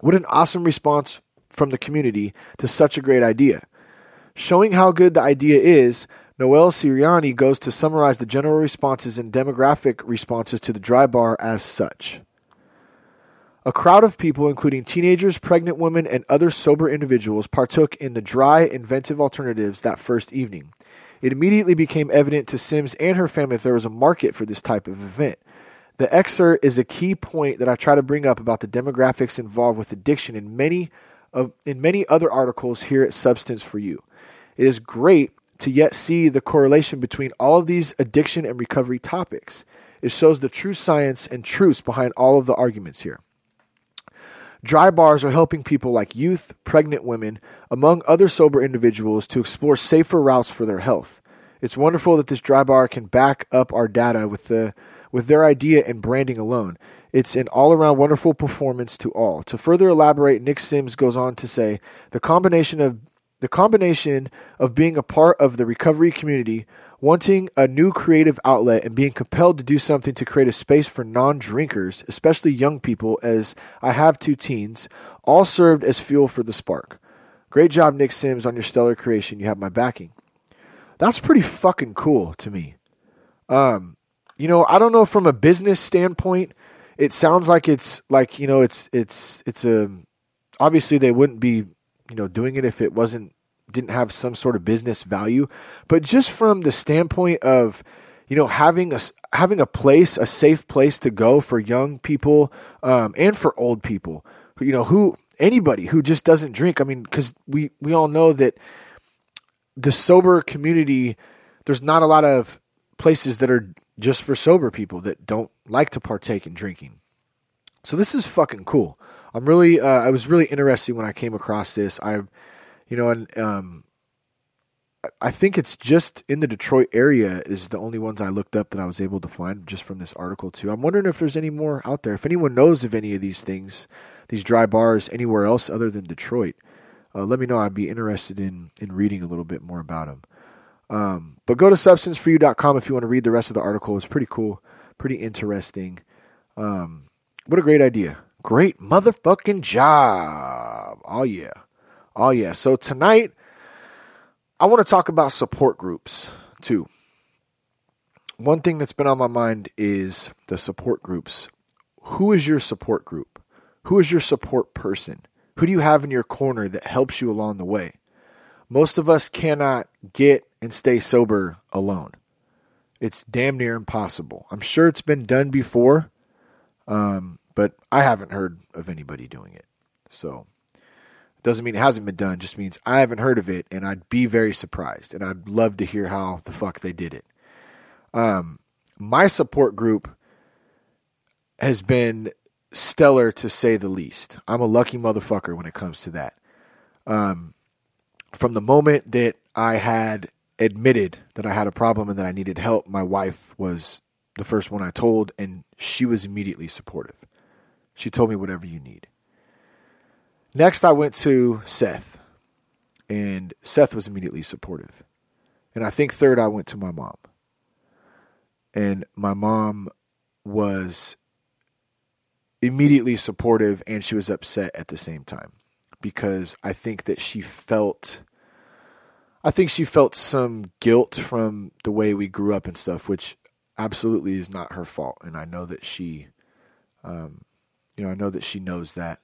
What 0.00 0.14
an 0.14 0.24
awesome 0.28 0.64
response 0.64 1.20
from 1.48 1.70
the 1.70 1.78
community 1.78 2.34
to 2.58 2.68
such 2.68 2.98
a 2.98 3.02
great 3.02 3.22
idea. 3.22 3.62
Showing 4.34 4.72
how 4.72 4.92
good 4.92 5.14
the 5.14 5.22
idea 5.22 5.60
is, 5.60 6.06
Noel 6.38 6.70
Siriani 6.70 7.34
goes 7.34 7.58
to 7.60 7.72
summarize 7.72 8.18
the 8.18 8.26
general 8.26 8.58
responses 8.58 9.16
and 9.16 9.32
demographic 9.32 10.02
responses 10.04 10.60
to 10.60 10.72
the 10.72 10.80
dry 10.80 11.06
bar 11.06 11.36
as 11.40 11.62
such. 11.62 12.20
A 13.64 13.72
crowd 13.72 14.04
of 14.04 14.18
people, 14.18 14.48
including 14.48 14.84
teenagers, 14.84 15.38
pregnant 15.38 15.78
women, 15.78 16.06
and 16.06 16.24
other 16.28 16.50
sober 16.50 16.88
individuals, 16.88 17.46
partook 17.46 17.96
in 17.96 18.12
the 18.14 18.20
dry, 18.20 18.60
inventive 18.60 19.20
alternatives 19.20 19.80
that 19.80 19.98
first 19.98 20.32
evening. 20.32 20.72
It 21.22 21.32
immediately 21.32 21.74
became 21.74 22.10
evident 22.12 22.46
to 22.48 22.58
Sims 22.58 22.94
and 22.94 23.16
her 23.16 23.26
family 23.26 23.56
that 23.56 23.62
there 23.62 23.74
was 23.74 23.86
a 23.86 23.90
market 23.90 24.34
for 24.34 24.44
this 24.44 24.60
type 24.60 24.86
of 24.86 25.02
event. 25.02 25.38
The 25.98 26.14
excerpt 26.14 26.64
is 26.64 26.78
a 26.78 26.84
key 26.84 27.14
point 27.14 27.58
that 27.58 27.68
I 27.68 27.76
try 27.76 27.94
to 27.94 28.02
bring 28.02 28.26
up 28.26 28.38
about 28.38 28.60
the 28.60 28.68
demographics 28.68 29.38
involved 29.38 29.78
with 29.78 29.92
addiction 29.92 30.36
in 30.36 30.56
many 30.56 30.90
of 31.32 31.52
in 31.64 31.80
many 31.80 32.06
other 32.08 32.30
articles 32.30 32.84
here 32.84 33.02
at 33.02 33.14
Substance 33.14 33.62
for 33.62 33.78
You. 33.78 34.02
It 34.56 34.66
is 34.66 34.78
great 34.78 35.32
to 35.58 35.70
yet 35.70 35.94
see 35.94 36.28
the 36.28 36.40
correlation 36.40 37.00
between 37.00 37.32
all 37.38 37.58
of 37.58 37.66
these 37.66 37.94
addiction 37.98 38.44
and 38.44 38.58
recovery 38.58 38.98
topics. 38.98 39.64
It 40.02 40.12
shows 40.12 40.40
the 40.40 40.48
true 40.48 40.74
science 40.74 41.26
and 41.26 41.44
truths 41.44 41.80
behind 41.80 42.12
all 42.16 42.38
of 42.38 42.46
the 42.46 42.54
arguments 42.54 43.02
here. 43.02 43.20
Dry 44.62 44.90
bars 44.90 45.24
are 45.24 45.30
helping 45.30 45.62
people 45.62 45.92
like 45.92 46.16
youth, 46.16 46.52
pregnant 46.64 47.04
women, 47.04 47.38
among 47.70 48.02
other 48.06 48.28
sober 48.28 48.62
individuals 48.62 49.26
to 49.28 49.40
explore 49.40 49.76
safer 49.76 50.20
routes 50.20 50.50
for 50.50 50.66
their 50.66 50.80
health. 50.80 51.22
It's 51.60 51.76
wonderful 51.76 52.16
that 52.16 52.26
this 52.26 52.40
dry 52.40 52.64
bar 52.64 52.88
can 52.88 53.06
back 53.06 53.46
up 53.52 53.72
our 53.72 53.88
data 53.88 54.28
with 54.28 54.44
the 54.44 54.74
with 55.12 55.26
their 55.26 55.44
idea 55.44 55.84
and 55.86 56.02
branding 56.02 56.38
alone. 56.38 56.76
It's 57.12 57.36
an 57.36 57.48
all 57.48 57.72
around 57.72 57.98
wonderful 57.98 58.34
performance 58.34 58.98
to 58.98 59.10
all. 59.12 59.42
To 59.44 59.56
further 59.56 59.88
elaborate, 59.88 60.42
Nick 60.42 60.60
Sims 60.60 60.96
goes 60.96 61.16
on 61.16 61.34
to 61.36 61.48
say 61.48 61.80
the 62.10 62.20
combination 62.20 62.80
of 62.80 62.98
the 63.40 63.48
combination 63.48 64.30
of 64.58 64.74
being 64.74 64.96
a 64.96 65.02
part 65.02 65.36
of 65.38 65.56
the 65.56 65.66
recovery 65.66 66.10
community, 66.10 66.66
wanting 67.00 67.50
a 67.56 67.68
new 67.68 67.92
creative 67.92 68.40
outlet, 68.44 68.84
and 68.84 68.94
being 68.94 69.12
compelled 69.12 69.58
to 69.58 69.64
do 69.64 69.78
something 69.78 70.14
to 70.14 70.24
create 70.24 70.48
a 70.48 70.52
space 70.52 70.88
for 70.88 71.04
non 71.04 71.38
drinkers, 71.38 72.02
especially 72.08 72.52
young 72.52 72.80
people, 72.80 73.18
as 73.22 73.54
I 73.82 73.92
have 73.92 74.18
two 74.18 74.36
teens, 74.36 74.88
all 75.22 75.44
served 75.44 75.84
as 75.84 76.00
fuel 76.00 76.28
for 76.28 76.42
the 76.42 76.52
spark. 76.52 77.00
Great 77.50 77.70
job, 77.70 77.94
Nick 77.94 78.12
Sims, 78.12 78.46
on 78.46 78.54
your 78.54 78.62
stellar 78.62 78.94
creation. 78.94 79.38
You 79.38 79.46
have 79.46 79.58
my 79.58 79.68
backing. 79.68 80.12
That's 80.98 81.18
pretty 81.18 81.42
fucking 81.42 81.94
cool 81.94 82.34
to 82.34 82.50
me. 82.50 82.76
Um, 83.48 83.95
you 84.38 84.48
know, 84.48 84.66
I 84.68 84.78
don't 84.78 84.92
know 84.92 85.06
from 85.06 85.26
a 85.26 85.32
business 85.32 85.80
standpoint, 85.80 86.52
it 86.98 87.12
sounds 87.12 87.48
like 87.48 87.68
it's 87.68 88.02
like, 88.08 88.38
you 88.38 88.46
know, 88.46 88.62
it's 88.62 88.88
it's 88.92 89.42
it's 89.46 89.64
a 89.64 89.90
obviously 90.58 90.98
they 90.98 91.12
wouldn't 91.12 91.40
be, 91.40 91.64
you 92.10 92.16
know, 92.16 92.28
doing 92.28 92.56
it 92.56 92.64
if 92.64 92.80
it 92.80 92.92
wasn't 92.92 93.32
didn't 93.70 93.90
have 93.90 94.12
some 94.12 94.34
sort 94.34 94.56
of 94.56 94.64
business 94.64 95.02
value, 95.02 95.48
but 95.88 96.02
just 96.02 96.30
from 96.30 96.60
the 96.62 96.72
standpoint 96.72 97.42
of 97.42 97.82
you 98.28 98.36
know 98.36 98.46
having 98.46 98.92
a 98.92 99.00
having 99.32 99.60
a 99.60 99.66
place, 99.66 100.16
a 100.16 100.26
safe 100.26 100.66
place 100.66 100.98
to 101.00 101.10
go 101.10 101.40
for 101.40 101.58
young 101.58 101.98
people 101.98 102.52
um, 102.82 103.14
and 103.16 103.36
for 103.36 103.58
old 103.58 103.82
people, 103.82 104.24
you 104.60 104.72
know, 104.72 104.84
who 104.84 105.16
anybody 105.38 105.86
who 105.86 106.02
just 106.02 106.24
doesn't 106.24 106.52
drink. 106.52 106.80
I 106.80 106.84
mean, 106.84 107.02
because 107.02 107.34
we 107.46 107.70
we 107.80 107.92
all 107.92 108.08
know 108.08 108.32
that 108.32 108.56
the 109.76 109.92
sober 109.92 110.40
community, 110.42 111.16
there's 111.66 111.82
not 111.82 112.02
a 112.02 112.06
lot 112.06 112.24
of 112.24 112.60
places 112.98 113.38
that 113.38 113.50
are 113.50 113.68
just 113.98 114.22
for 114.22 114.34
sober 114.34 114.70
people 114.70 115.00
that 115.02 115.26
don't 115.26 115.50
like 115.68 115.90
to 115.90 116.00
partake 116.00 116.46
in 116.46 116.54
drinking. 116.54 117.00
So 117.82 117.96
this 117.96 118.14
is 118.14 118.26
fucking 118.26 118.64
cool. 118.64 118.98
I'm 119.32 119.46
really, 119.48 119.80
uh, 119.80 119.86
I 119.86 120.10
was 120.10 120.26
really 120.26 120.46
interested 120.46 120.94
when 120.94 121.06
I 121.06 121.12
came 121.12 121.34
across 121.34 121.74
this. 121.74 122.00
I, 122.02 122.22
You 122.88 122.96
know, 122.96 123.10
and 123.10 123.38
um, 123.38 123.84
I 125.20 125.30
think 125.30 125.58
it's 125.58 125.76
just 125.76 126.24
in 126.28 126.40
the 126.40 126.46
Detroit 126.46 126.88
area 126.92 127.42
is 127.46 127.68
the 127.68 127.78
only 127.78 127.98
ones 127.98 128.20
I 128.20 128.28
looked 128.28 128.56
up 128.56 128.70
that 128.70 128.80
I 128.80 128.86
was 128.86 129.00
able 129.00 129.20
to 129.20 129.28
find 129.28 129.66
just 129.66 129.82
from 129.82 129.98
this 129.98 130.12
article 130.14 130.50
too. 130.50 130.70
I'm 130.70 130.82
wondering 130.82 131.06
if 131.06 131.18
there's 131.18 131.36
any 131.36 131.50
more 131.50 131.82
out 131.84 132.02
there. 132.02 132.14
If 132.14 132.26
anyone 132.26 132.54
knows 132.54 132.84
of 132.84 132.94
any 132.94 133.14
of 133.14 133.20
these 133.20 133.40
things, 133.40 133.88
these 134.28 134.44
dry 134.44 134.66
bars 134.66 135.08
anywhere 135.10 135.44
else 135.44 135.68
other 135.68 135.90
than 135.90 136.04
Detroit, 136.04 136.54
uh, 137.14 137.24
let 137.24 137.38
me 137.38 137.46
know. 137.46 137.58
I'd 137.58 137.74
be 137.74 137.88
interested 137.88 138.38
in 138.38 138.70
in 138.80 138.92
reading 138.92 139.22
a 139.22 139.26
little 139.26 139.44
bit 139.44 139.62
more 139.62 139.80
about 139.80 140.06
them. 140.06 140.22
Um, 140.88 141.38
but 141.46 141.58
go 141.58 141.68
to 141.68 141.76
substanceforyou.com 141.76 142.76
if 142.76 142.88
you 142.88 142.94
want 142.94 143.02
to 143.02 143.08
read 143.08 143.24
the 143.24 143.30
rest 143.30 143.50
of 143.50 143.54
the 143.54 143.60
article. 143.60 143.96
It's 143.96 144.06
pretty 144.06 144.26
cool, 144.28 144.62
pretty 144.98 145.16
interesting. 145.16 145.98
Um, 146.56 147.08
what 147.46 147.58
a 147.58 147.62
great 147.62 147.82
idea. 147.82 148.18
Great 148.42 148.78
motherfucking 148.78 149.62
job. 149.62 150.98
Oh, 151.04 151.24
yeah. 151.24 151.52
Oh, 152.14 152.30
yeah. 152.30 152.52
So 152.52 152.76
tonight, 152.76 153.32
I 154.58 154.66
want 154.66 154.84
to 154.84 154.90
talk 154.90 155.08
about 155.08 155.32
support 155.32 155.76
groups 155.76 156.28
too. 156.62 156.88
One 158.38 158.60
thing 158.60 158.78
that's 158.78 158.92
been 158.92 159.06
on 159.06 159.18
my 159.18 159.26
mind 159.26 159.68
is 159.76 160.30
the 160.48 160.58
support 160.58 161.02
groups. 161.02 161.48
Who 162.02 162.32
is 162.32 162.46
your 162.46 162.60
support 162.60 163.04
group? 163.04 163.42
Who 163.84 163.98
is 163.98 164.10
your 164.10 164.20
support 164.20 164.74
person? 164.74 165.26
Who 165.56 165.66
do 165.66 165.72
you 165.72 165.80
have 165.80 166.04
in 166.04 166.10
your 166.10 166.22
corner 166.22 166.68
that 166.68 166.84
helps 166.84 167.20
you 167.20 167.30
along 167.30 167.58
the 167.58 167.64
way? 167.64 167.94
Most 168.68 168.98
of 168.98 169.08
us 169.08 169.28
cannot 169.28 169.88
get 170.12 170.44
and 170.60 170.72
stay 170.72 170.98
sober 170.98 171.58
alone. 171.72 172.12
It's 173.00 173.24
damn 173.24 173.58
near 173.58 173.74
impossible. 173.74 174.46
I'm 174.50 174.60
sure 174.60 174.88
it's 174.88 175.02
been 175.02 175.26
done 175.26 175.50
before, 175.50 176.10
um, 176.88 177.38
but 177.54 177.74
I 177.92 178.02
haven't 178.02 178.32
heard 178.32 178.58
of 178.74 178.88
anybody 178.88 179.28
doing 179.28 179.52
it. 179.52 179.66
So 180.08 180.46
it 180.74 181.42
doesn't 181.42 181.64
mean 181.64 181.76
it 181.76 181.78
hasn't 181.78 182.06
been 182.06 182.16
done, 182.16 182.38
just 182.38 182.58
means 182.58 182.78
I 182.86 183.00
haven't 183.00 183.18
heard 183.18 183.38
of 183.38 183.48
it, 183.48 183.66
and 183.70 183.86
I'd 183.86 184.08
be 184.08 184.26
very 184.26 184.54
surprised, 184.54 185.14
and 185.14 185.22
I'd 185.22 185.48
love 185.48 185.76
to 185.76 185.84
hear 185.84 186.08
how 186.08 186.40
the 186.44 186.52
fuck 186.52 186.80
they 186.80 186.92
did 186.92 187.12
it. 187.14 187.24
Um, 188.14 188.58
my 188.98 189.26
support 189.26 189.76
group 189.76 190.08
has 191.58 191.82
been 191.82 192.30
stellar 192.72 193.30
to 193.32 193.48
say 193.48 193.76
the 193.76 193.88
least. 193.88 194.38
I'm 194.48 194.60
a 194.60 194.66
lucky 194.66 194.98
motherfucker 194.98 195.56
when 195.56 195.66
it 195.66 195.74
comes 195.74 196.02
to 196.02 196.10
that. 196.10 196.34
Um, 197.06 197.54
from 198.32 198.54
the 198.54 198.60
moment 198.60 199.12
that 199.12 199.36
I 199.54 199.76
had 199.76 200.28
admitted 200.58 201.18
that 201.34 201.46
I 201.46 201.52
had 201.52 201.66
a 201.66 201.72
problem 201.72 202.08
and 202.08 202.18
that 202.18 202.26
I 202.26 202.32
needed 202.32 202.58
help, 202.58 202.86
my 202.86 203.02
wife 203.02 203.54
was 203.58 204.02
the 204.36 204.44
first 204.44 204.70
one 204.70 204.82
I 204.82 204.90
told, 204.90 205.32
and 205.38 205.64
she 205.76 206.04
was 206.04 206.24
immediately 206.24 206.68
supportive. 206.68 207.24
She 207.94 208.10
told 208.10 208.30
me 208.30 208.36
whatever 208.36 208.66
you 208.66 208.80
need. 208.80 209.06
Next, 210.54 210.84
I 210.84 210.92
went 210.92 211.14
to 211.14 211.62
Seth, 211.64 212.18
and 213.08 213.54
Seth 213.62 213.94
was 213.94 214.06
immediately 214.06 214.42
supportive. 214.42 215.02
And 215.74 215.84
I 215.84 215.90
think 215.90 216.12
third, 216.12 216.38
I 216.38 216.48
went 216.48 216.66
to 216.68 216.76
my 216.76 216.90
mom. 216.90 217.16
And 218.72 219.04
my 219.14 219.34
mom 219.34 219.88
was 220.44 221.16
immediately 222.62 223.16
supportive 223.16 223.82
and 223.86 224.02
she 224.02 224.14
was 224.14 224.30
upset 224.30 224.70
at 224.74 224.88
the 224.88 224.96
same 224.96 225.24
time 225.24 225.52
because 226.06 226.56
I 226.62 226.72
think 226.72 227.02
that 227.06 227.20
she 227.20 227.40
felt 227.40 228.20
I 229.42 229.50
think 229.50 229.70
she 229.70 229.84
felt 229.84 230.14
some 230.14 230.70
guilt 230.78 231.16
from 231.16 231.72
the 231.82 231.90
way 231.90 232.14
we 232.14 232.28
grew 232.28 232.54
up 232.54 232.68
and 232.68 232.78
stuff, 232.78 233.08
which 233.08 233.36
absolutely 233.76 234.34
is 234.34 234.48
not 234.48 234.74
her 234.74 234.84
fault. 234.84 235.18
And 235.22 235.36
I 235.36 235.44
know 235.44 235.66
that 235.66 235.84
she, 235.84 236.28
um, 237.02 237.40
you 237.96 238.04
know, 238.04 238.12
I 238.12 238.14
know 238.14 238.30
that 238.30 238.44
she 238.44 238.60
knows 238.60 238.92
that. 238.94 239.18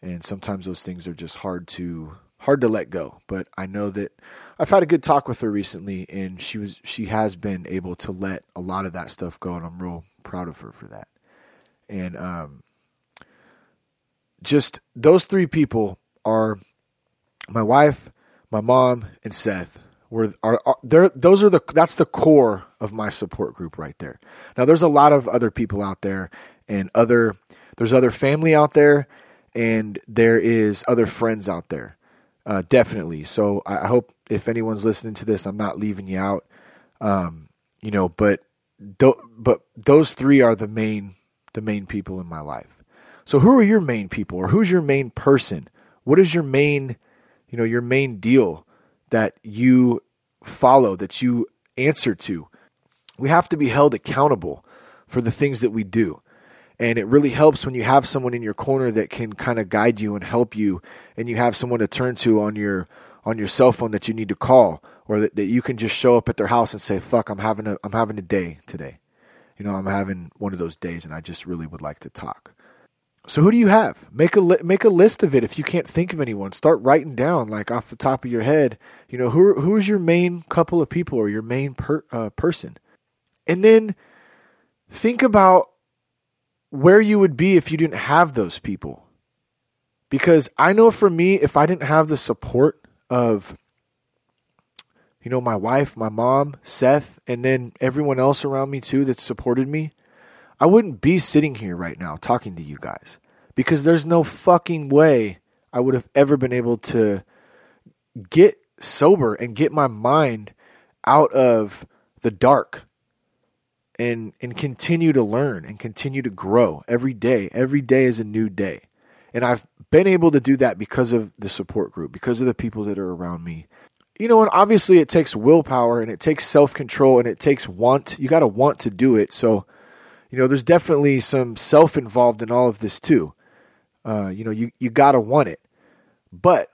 And 0.00 0.24
sometimes 0.24 0.64
those 0.64 0.82
things 0.82 1.06
are 1.06 1.12
just 1.12 1.36
hard 1.36 1.68
to 1.68 2.16
hard 2.38 2.62
to 2.62 2.68
let 2.68 2.88
go. 2.88 3.20
But 3.26 3.46
I 3.58 3.66
know 3.66 3.90
that 3.90 4.18
I've 4.58 4.70
had 4.70 4.82
a 4.82 4.86
good 4.86 5.02
talk 5.02 5.28
with 5.28 5.42
her 5.42 5.50
recently, 5.50 6.06
and 6.08 6.40
she 6.40 6.56
was 6.56 6.80
she 6.82 7.06
has 7.06 7.36
been 7.36 7.66
able 7.68 7.94
to 7.96 8.10
let 8.10 8.44
a 8.56 8.60
lot 8.62 8.86
of 8.86 8.94
that 8.94 9.10
stuff 9.10 9.38
go, 9.38 9.52
and 9.52 9.66
I'm 9.66 9.82
real 9.82 10.04
proud 10.22 10.48
of 10.48 10.60
her 10.60 10.72
for 10.72 10.86
that. 10.86 11.08
And 11.90 12.16
um, 12.16 12.62
just 14.42 14.80
those 14.94 15.24
three 15.24 15.46
people 15.46 15.98
are 16.24 16.58
my 17.48 17.62
wife, 17.62 18.10
my 18.50 18.60
mom, 18.60 19.06
and 19.24 19.34
Seth. 19.34 19.78
Were 20.10 20.34
are, 20.42 20.60
are 20.66 20.76
there? 20.82 21.08
Those 21.10 21.42
are 21.42 21.48
the 21.48 21.60
that's 21.72 21.96
the 21.96 22.04
core 22.04 22.64
of 22.80 22.92
my 22.92 23.08
support 23.08 23.54
group 23.54 23.78
right 23.78 23.98
there. 23.98 24.20
Now 24.58 24.66
there's 24.66 24.82
a 24.82 24.88
lot 24.88 25.12
of 25.12 25.26
other 25.26 25.50
people 25.50 25.82
out 25.82 26.02
there, 26.02 26.30
and 26.68 26.90
other 26.94 27.34
there's 27.78 27.94
other 27.94 28.10
family 28.10 28.54
out 28.54 28.74
there, 28.74 29.08
and 29.54 29.98
there 30.06 30.38
is 30.38 30.84
other 30.86 31.06
friends 31.06 31.48
out 31.48 31.70
there. 31.70 31.96
Uh, 32.44 32.62
definitely. 32.68 33.24
So 33.24 33.62
I, 33.64 33.84
I 33.84 33.86
hope 33.86 34.12
if 34.28 34.48
anyone's 34.48 34.84
listening 34.84 35.14
to 35.14 35.24
this, 35.24 35.46
I'm 35.46 35.56
not 35.56 35.78
leaving 35.78 36.08
you 36.08 36.18
out. 36.18 36.44
Um, 37.00 37.48
you 37.80 37.90
know, 37.90 38.08
but 38.08 38.44
do, 38.98 39.14
but 39.36 39.62
those 39.76 40.14
three 40.14 40.40
are 40.40 40.54
the 40.54 40.68
main 40.68 41.14
the 41.54 41.60
main 41.60 41.86
people 41.86 42.20
in 42.20 42.26
my 42.26 42.40
life. 42.40 42.82
So 43.24 43.38
who 43.40 43.58
are 43.58 43.62
your 43.62 43.80
main 43.80 44.08
people, 44.08 44.38
or 44.38 44.48
who's 44.48 44.70
your 44.70 44.82
main 44.82 45.10
person? 45.10 45.68
What 46.04 46.18
is 46.18 46.34
your 46.34 46.42
main, 46.42 46.96
you 47.48 47.58
know, 47.58 47.64
your 47.64 47.82
main 47.82 48.18
deal 48.18 48.66
that 49.10 49.34
you 49.42 50.00
follow, 50.44 50.96
that 50.96 51.22
you 51.22 51.46
answer 51.76 52.14
to? 52.14 52.48
We 53.18 53.28
have 53.28 53.48
to 53.50 53.56
be 53.56 53.68
held 53.68 53.94
accountable 53.94 54.64
for 55.06 55.20
the 55.20 55.30
things 55.30 55.60
that 55.60 55.70
we 55.70 55.84
do. 55.84 56.22
And 56.78 56.98
it 56.98 57.06
really 57.06 57.30
helps 57.30 57.64
when 57.64 57.74
you 57.74 57.84
have 57.84 58.06
someone 58.08 58.34
in 58.34 58.42
your 58.42 58.54
corner 58.54 58.90
that 58.90 59.10
can 59.10 59.34
kind 59.34 59.58
of 59.58 59.68
guide 59.68 60.00
you 60.00 60.16
and 60.16 60.24
help 60.24 60.56
you, 60.56 60.82
and 61.16 61.28
you 61.28 61.36
have 61.36 61.54
someone 61.54 61.78
to 61.80 61.86
turn 61.86 62.16
to 62.16 62.40
on 62.42 62.56
your 62.56 62.88
on 63.24 63.38
your 63.38 63.46
cell 63.46 63.70
phone 63.70 63.92
that 63.92 64.08
you 64.08 64.14
need 64.14 64.28
to 64.28 64.34
call, 64.34 64.82
or 65.06 65.20
that, 65.20 65.36
that 65.36 65.44
you 65.44 65.62
can 65.62 65.76
just 65.76 65.94
show 65.94 66.16
up 66.16 66.28
at 66.28 66.36
their 66.36 66.48
house 66.48 66.72
and 66.72 66.82
say, 66.82 66.98
"Fuck, 66.98 67.28
I'm 67.28 67.38
having 67.38 67.68
a 67.68 67.76
I'm 67.84 67.92
having 67.92 68.18
a 68.18 68.22
day 68.22 68.58
today." 68.66 68.98
You 69.58 69.64
know, 69.64 69.76
I'm 69.76 69.86
having 69.86 70.32
one 70.38 70.52
of 70.52 70.58
those 70.58 70.76
days, 70.76 71.04
and 71.04 71.14
I 71.14 71.20
just 71.20 71.46
really 71.46 71.66
would 71.66 71.82
like 71.82 72.00
to 72.00 72.10
talk. 72.10 72.51
So 73.26 73.40
who 73.40 73.52
do 73.52 73.56
you 73.56 73.68
have? 73.68 74.12
Make 74.12 74.34
a 74.34 74.40
li- 74.40 74.62
make 74.64 74.82
a 74.82 74.88
list 74.88 75.22
of 75.22 75.34
it. 75.34 75.44
If 75.44 75.56
you 75.56 75.62
can't 75.62 75.86
think 75.86 76.12
of 76.12 76.20
anyone, 76.20 76.52
start 76.52 76.80
writing 76.82 77.14
down 77.14 77.48
like 77.48 77.70
off 77.70 77.88
the 77.88 77.96
top 77.96 78.24
of 78.24 78.30
your 78.32 78.42
head. 78.42 78.78
You 79.08 79.18
know 79.18 79.30
who 79.30 79.60
who 79.60 79.76
is 79.76 79.86
your 79.86 80.00
main 80.00 80.42
couple 80.48 80.82
of 80.82 80.88
people 80.88 81.18
or 81.18 81.28
your 81.28 81.42
main 81.42 81.74
per, 81.74 82.04
uh, 82.10 82.30
person, 82.30 82.76
and 83.46 83.62
then 83.64 83.94
think 84.90 85.22
about 85.22 85.70
where 86.70 87.00
you 87.00 87.18
would 87.18 87.36
be 87.36 87.56
if 87.56 87.70
you 87.70 87.78
didn't 87.78 87.94
have 87.94 88.34
those 88.34 88.58
people. 88.58 89.06
Because 90.10 90.50
I 90.58 90.72
know 90.72 90.90
for 90.90 91.08
me, 91.08 91.36
if 91.36 91.56
I 91.56 91.64
didn't 91.64 91.84
have 91.84 92.08
the 92.08 92.16
support 92.16 92.82
of 93.08 93.56
you 95.22 95.30
know 95.30 95.40
my 95.40 95.54
wife, 95.54 95.96
my 95.96 96.08
mom, 96.08 96.56
Seth, 96.62 97.20
and 97.28 97.44
then 97.44 97.72
everyone 97.80 98.18
else 98.18 98.44
around 98.44 98.70
me 98.70 98.80
too 98.80 99.04
that 99.04 99.20
supported 99.20 99.68
me 99.68 99.92
I 100.62 100.66
wouldn't 100.66 101.00
be 101.00 101.18
sitting 101.18 101.56
here 101.56 101.74
right 101.74 101.98
now 101.98 102.14
talking 102.14 102.54
to 102.54 102.62
you 102.62 102.78
guys 102.80 103.18
because 103.56 103.82
there's 103.82 104.06
no 104.06 104.22
fucking 104.22 104.90
way 104.90 105.40
I 105.72 105.80
would 105.80 105.94
have 105.94 106.08
ever 106.14 106.36
been 106.36 106.52
able 106.52 106.78
to 106.78 107.24
get 108.30 108.58
sober 108.78 109.34
and 109.34 109.56
get 109.56 109.72
my 109.72 109.88
mind 109.88 110.54
out 111.04 111.32
of 111.32 111.84
the 112.20 112.30
dark 112.30 112.82
and 113.98 114.34
and 114.40 114.56
continue 114.56 115.12
to 115.12 115.24
learn 115.24 115.64
and 115.64 115.80
continue 115.80 116.22
to 116.22 116.30
grow 116.30 116.84
every 116.86 117.12
day. 117.12 117.48
Every 117.50 117.80
day 117.80 118.04
is 118.04 118.20
a 118.20 118.24
new 118.24 118.48
day. 118.48 118.82
And 119.34 119.44
I've 119.44 119.64
been 119.90 120.06
able 120.06 120.30
to 120.30 120.38
do 120.38 120.56
that 120.58 120.78
because 120.78 121.12
of 121.12 121.32
the 121.40 121.48
support 121.48 121.90
group, 121.90 122.12
because 122.12 122.40
of 122.40 122.46
the 122.46 122.54
people 122.54 122.84
that 122.84 123.00
are 123.00 123.12
around 123.12 123.42
me. 123.42 123.66
You 124.16 124.28
know, 124.28 124.40
and 124.42 124.50
obviously 124.52 124.98
it 124.98 125.08
takes 125.08 125.34
willpower 125.34 126.00
and 126.00 126.08
it 126.08 126.20
takes 126.20 126.46
self-control 126.46 127.18
and 127.18 127.26
it 127.26 127.40
takes 127.40 127.68
want. 127.68 128.16
You 128.20 128.28
got 128.28 128.40
to 128.40 128.46
want 128.46 128.78
to 128.80 128.90
do 128.90 129.16
it. 129.16 129.32
So 129.32 129.66
you 130.32 130.38
know, 130.38 130.46
there's 130.46 130.62
definitely 130.62 131.20
some 131.20 131.56
self 131.56 131.98
involved 131.98 132.40
in 132.40 132.50
all 132.50 132.66
of 132.66 132.78
this 132.78 132.98
too. 132.98 133.34
Uh, 134.02 134.28
you 134.28 134.44
know, 134.44 134.50
you, 134.50 134.72
you 134.78 134.88
got 134.88 135.12
to 135.12 135.20
want 135.20 135.48
it. 135.48 135.60
But 136.32 136.70